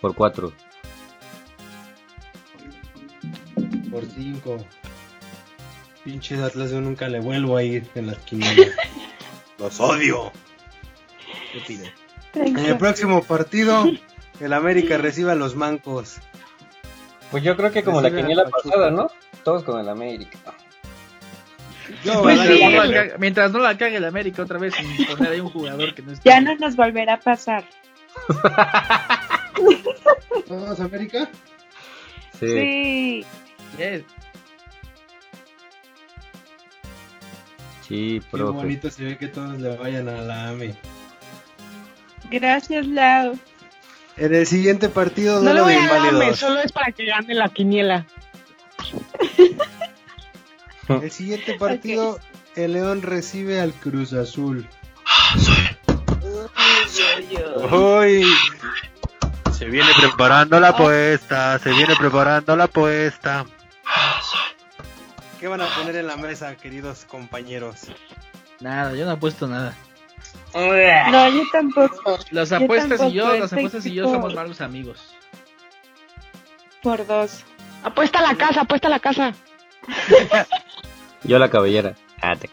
[0.00, 0.52] Por cuatro.
[4.22, 4.56] 5.
[6.04, 8.68] Pinches Atlas, yo nunca le vuelvo a ir en las quinielas.
[9.58, 10.32] Los odio.
[11.52, 11.92] ¿Qué pide?
[12.34, 13.84] En el próximo partido,
[14.40, 16.18] el América recibe a los mancos.
[17.30, 19.08] Pues yo creo que como la Recibe quiniela pasada, ¿no?
[19.44, 20.38] Todos con el América.
[22.04, 25.32] Yo, Pues sí, no la mientras no la cague el América otra vez sin poner
[25.32, 26.24] ahí un jugador que no está.
[26.24, 27.64] Ya no nos volverá a pasar.
[30.48, 31.28] ¿Todos América?
[32.40, 32.48] Sí.
[32.48, 33.26] Sí.
[33.78, 34.02] Yes.
[37.86, 38.52] Sí, Qué profe.
[38.52, 40.74] bonito se ve que todos le vayan a la AME.
[42.30, 43.38] Gracias, Lau.
[44.16, 48.06] En el siguiente partido, No duelo voy a solo es para que gane la quiniela.
[50.88, 52.18] El siguiente partido,
[52.54, 54.68] el León recibe al Cruz Azul.
[57.70, 58.24] Uy,
[59.52, 63.46] Se viene preparando la apuesta, se viene preparando la apuesta.
[65.42, 67.88] ¿Qué van a poner en la mesa, queridos compañeros?
[68.60, 69.74] Nada, yo no apuesto nada.
[70.54, 72.16] No, yo tampoco.
[72.30, 75.12] Las Yo apuestas y yo, las apuestas y yo somos malos amigos.
[76.80, 77.42] Por dos.
[77.82, 79.32] Apuesta a la casa, apuesta a la casa.
[81.24, 81.94] Yo la cabellera.
[82.20, 82.50] Ah, te-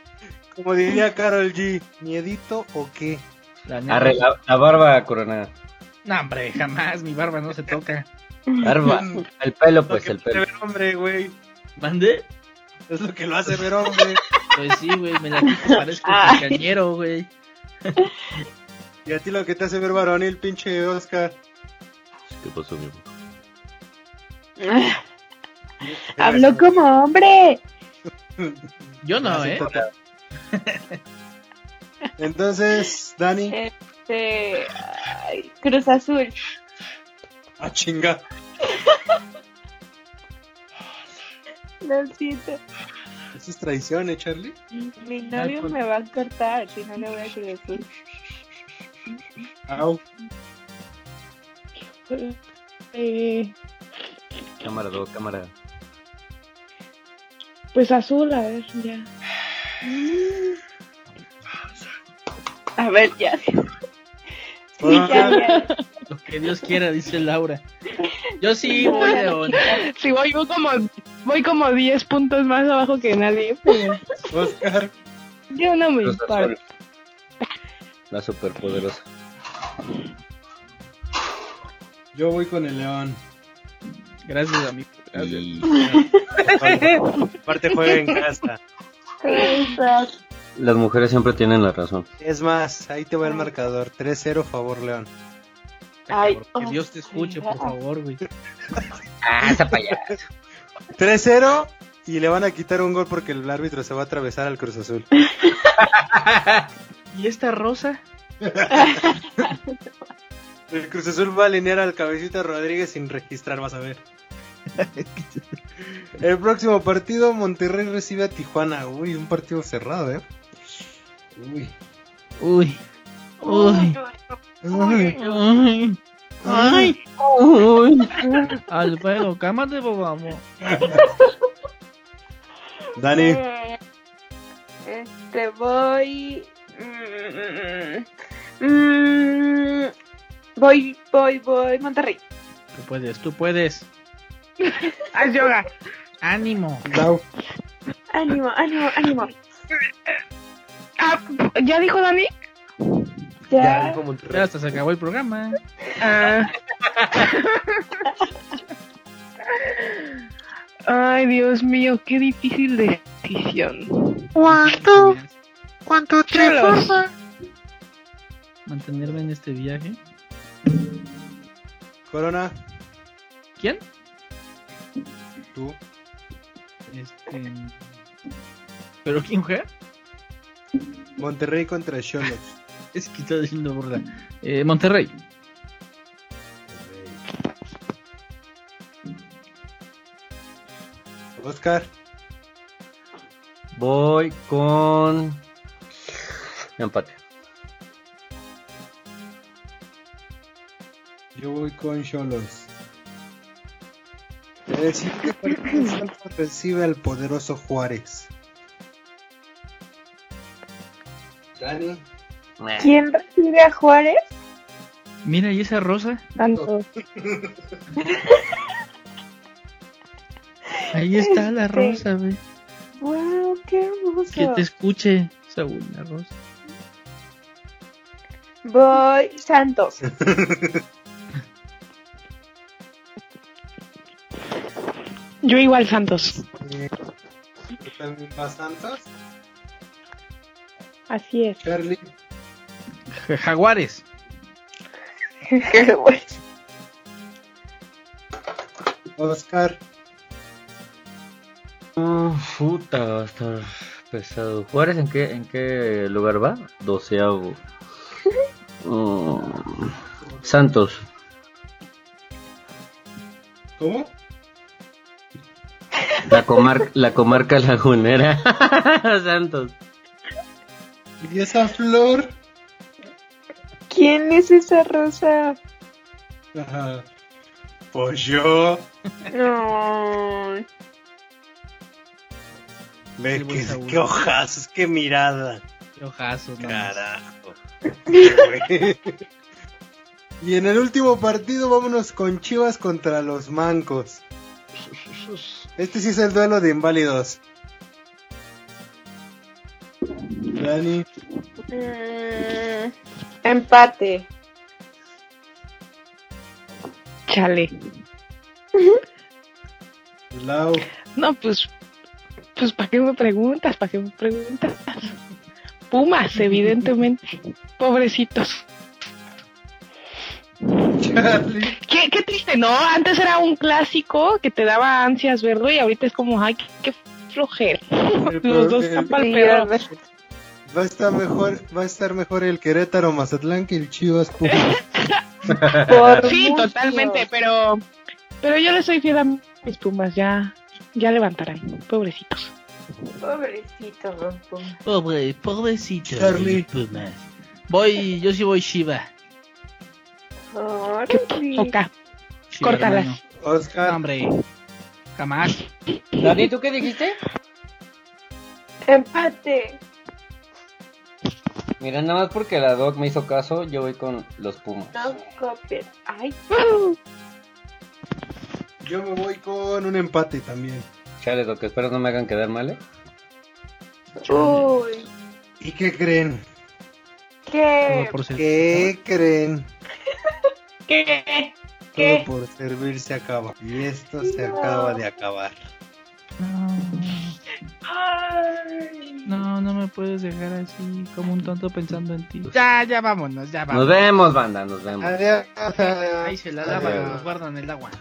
[0.55, 3.19] Como diría Carol G, ¿miedito o qué?
[3.67, 3.77] La.
[3.95, 5.49] Arre, la, la barba coronada.
[6.05, 7.03] No, hombre, jamás.
[7.03, 8.03] Mi barba no se toca.
[8.47, 9.01] Barba.
[9.41, 10.45] El pelo, Lo pues, el pelo.
[10.61, 11.29] hombre, güey.
[11.79, 12.25] ¿Mande?
[12.87, 14.15] Es lo que lo hace ver hombre.
[14.55, 16.39] Pues sí, güey, me la quito, parezco Ay.
[16.39, 17.27] cañero, güey.
[19.05, 21.33] y a ti lo que te hace ver varonil, pinche Oscar.
[22.43, 22.89] ¿Qué pasó, mi
[26.17, 27.59] Habló como hombre.
[29.03, 29.57] Yo no, Así ¿eh?
[29.57, 29.91] total.
[32.17, 34.65] Entonces, Dani, Este.
[35.27, 36.33] ay, Cruz Azul.
[37.59, 38.19] a chinga.
[41.89, 42.51] Lo siento.
[43.35, 44.53] Eso es traición, ¿eh, Charlie?
[45.07, 47.85] Mi novio me va a cortar si no le voy a Azul.
[49.67, 49.99] Au.
[52.93, 53.51] Eh,
[54.63, 55.47] Cámara 2, cámara.
[57.73, 59.03] pues azul, a ver, ya.
[62.77, 63.37] A ver, ya.
[63.37, 63.53] Sí,
[64.83, 65.07] Ah.
[65.09, 65.29] ya,
[65.67, 65.77] ya.
[66.09, 67.61] Lo que Dios quiera, dice Laura.
[68.41, 69.51] Yo sí voy León.
[69.97, 70.69] Sí, voy, voy como,
[71.25, 73.99] voy como 10 puntos más abajo que nadie, pero
[74.33, 74.89] Oscar,
[75.51, 76.47] yo no me importa.
[78.09, 79.03] La superpoderosa.
[82.15, 83.15] yo voy con el León.
[84.27, 84.89] Gracias, amigo.
[85.13, 85.41] Gracias.
[85.41, 85.61] Y
[87.41, 88.59] Aparte juega en casa.
[90.57, 92.05] Las mujeres siempre tienen la razón.
[92.19, 93.91] Es más, ahí te va el marcador.
[93.97, 95.05] 3-0 favor León.
[96.09, 98.17] Ay, Que Dios te escuche, por favor, güey.
[99.21, 100.17] Ah, esa payasa.
[100.97, 101.67] 3-0
[102.07, 104.57] y le van a quitar un gol porque el árbitro se va a atravesar al
[104.57, 105.05] Cruz Azul.
[107.17, 107.99] ¿Y esta rosa?
[110.71, 113.97] El Cruz Azul va a alinear al Cabecita Rodríguez sin registrar, vas a ver.
[116.21, 118.87] El próximo partido, Monterrey recibe a Tijuana.
[118.87, 120.21] Uy, un partido cerrado, ¿eh?
[121.53, 121.69] Uy.
[122.41, 122.77] Uy.
[123.41, 123.69] Uy.
[123.69, 123.97] Uy.
[124.63, 125.97] Ay.
[126.45, 127.03] Ay.
[128.69, 130.35] Alfredo, cámate, por favor.
[132.97, 133.35] Dani.
[134.87, 136.43] Este, voy.
[138.59, 139.87] mm, mm,
[140.55, 142.17] voy, voy, voy, Monterrey.
[142.75, 143.85] Tú puedes, tú puedes.
[145.13, 145.65] Haz yoga.
[146.21, 146.79] Ánimo.
[146.95, 147.21] Lau.
[148.13, 149.27] Ánimo, ánimo, ánimo.
[150.97, 151.19] Ah,
[151.63, 152.27] ¿Ya dijo Dani?
[153.49, 153.93] Ya
[154.43, 155.51] hasta se acabó el programa.
[156.01, 156.49] Ah.
[160.85, 163.87] Ay, Dios mío, qué difícil decisión.
[164.33, 165.15] ¿Cuánto?
[165.83, 166.87] ¿Cuánto Cholos.
[168.65, 169.93] Mantenerme en este viaje.
[172.11, 172.51] Corona.
[173.59, 173.79] ¿Quién?
[175.53, 175.73] Tú.
[176.93, 177.51] Este.
[179.03, 179.65] ¿Pero quién juega?
[181.17, 182.58] Monterrey contra Cholos.
[182.93, 184.01] Es que está diciendo burla.
[184.41, 185.09] Eh, Monterrey.
[191.43, 191.83] Oscar.
[193.77, 195.33] Voy con.
[196.77, 197.13] Empate.
[201.37, 202.65] Yo voy con Cholos.
[204.93, 208.27] Siguiente partido Santos recibe al poderoso Juárez.
[211.59, 211.97] Dani.
[212.81, 214.15] ¿Quién recibe a Juárez?
[215.25, 216.19] Mira, ¿y esa rosa?
[216.35, 216.79] Tanto.
[220.93, 221.75] Ahí está la Este.
[221.75, 222.35] rosa, ve.
[223.01, 223.59] ¡Wow!
[223.67, 224.31] ¡Qué hermoso!
[224.33, 226.25] Que te escuche, Saúl, la rosa.
[228.65, 229.99] Voy, Santos.
[235.41, 236.43] Yo igual Santos.
[236.69, 238.99] ¿tú también vas Santos?
[241.07, 241.57] Así es.
[241.59, 241.97] Charlie.
[243.27, 244.03] Ja- Jaguares.
[249.17, 249.77] Oscar.
[251.95, 253.59] Mm, puta, va a estar
[254.11, 254.65] pesado.
[254.71, 256.55] ¿Juárez en qué, en qué lugar va?
[256.81, 257.53] Doceavo.
[258.85, 259.89] Mm,
[260.41, 260.97] Santos.
[263.77, 264.05] ¿Cómo?
[266.29, 268.39] La, comar la comarca lagunera.
[269.23, 269.71] Santos.
[271.31, 272.29] ¿Y esa flor?
[273.99, 275.55] ¿Quién es esa rosa?
[276.57, 277.03] Ajá.
[277.91, 278.79] Pues yo.
[279.33, 280.53] No.
[283.17, 283.45] Ve
[283.89, 285.59] Qué ojazos, qué mirada.
[285.97, 286.57] Qué ojazos.
[286.59, 287.53] Carajo.
[290.41, 294.21] Y en el último partido vámonos con Chivas contra los Mancos.
[295.77, 297.41] Este sí es el duelo de inválidos.
[299.99, 301.03] Dani.
[301.67, 302.91] Mm,
[303.51, 304.25] empate.
[307.27, 307.69] Chale.
[310.45, 310.73] Lau.
[311.15, 311.69] No, pues,
[312.55, 313.77] pues, ¿para qué me preguntas?
[313.77, 314.73] ¿Para qué me preguntas?
[315.89, 317.39] Pumas, evidentemente.
[317.77, 318.65] Pobrecitos.
[321.01, 321.77] Charlie.
[321.87, 322.67] Qué, qué triste, ¿no?
[322.67, 326.65] Antes era un clásico que te daba ansias verlo y ahorita es como, ay, qué,
[326.83, 326.93] qué
[327.33, 327.79] flojera.
[328.43, 329.31] Los dos El- tapan
[330.77, 334.75] Va a estar mejor, va a estar mejor el Querétaro Mazatlán que el Chivas Pumas.
[335.87, 336.63] Por Sí, mucho.
[336.63, 337.79] totalmente, pero,
[338.41, 340.53] pero yo le soy fiel a mis Pumas, ya,
[340.93, 341.59] ya levantarán,
[341.89, 342.51] pobrecitos.
[343.19, 344.75] Pobrecito, los Pumas.
[344.83, 346.17] Pobre, pobrecito.
[346.17, 346.63] Charlie.
[346.63, 347.11] Pumas.
[347.69, 349.01] Voy, yo sí voy Shiva.
[350.55, 351.55] Ahora Qué sí.
[351.55, 351.89] poca.
[352.61, 353.05] Córtalas.
[353.05, 353.19] hermano.
[353.43, 353.93] No, Oscar.
[353.93, 354.29] hombre.
[355.17, 355.57] Jamás.
[356.11, 357.13] Dani, ¿tú qué dijiste?
[358.87, 359.77] Empate.
[361.79, 364.87] Mira, nada más porque la Doc me hizo caso, yo voy con los Pumas.
[364.93, 365.15] No.
[366.05, 366.33] Ay,
[368.85, 370.81] Yo me voy con un empate también.
[371.21, 372.77] Chale, Doc, espero no me hagan quedar mal, ¿eh?
[374.29, 375.05] uy.
[375.61, 376.41] ¿Y qué creen?
[377.51, 378.01] ¿Qué?
[378.03, 379.65] Todo por ser- ¿Qué creen?
[380.87, 381.53] ¿Qué?
[381.95, 383.53] Todo por servir se acaba.
[383.61, 385.51] Y esto se acaba de acabar.
[387.87, 389.23] Ay.
[389.27, 392.41] No, no me puedes dejar así como un tonto pensando en ti.
[392.53, 393.87] Ya, ya vámonos, ya Nos vámonos.
[393.89, 395.05] vemos, banda, nos vemos.
[395.05, 395.45] Adiós.
[396.25, 397.91] Ahí se la lavan, nos guardan el agua.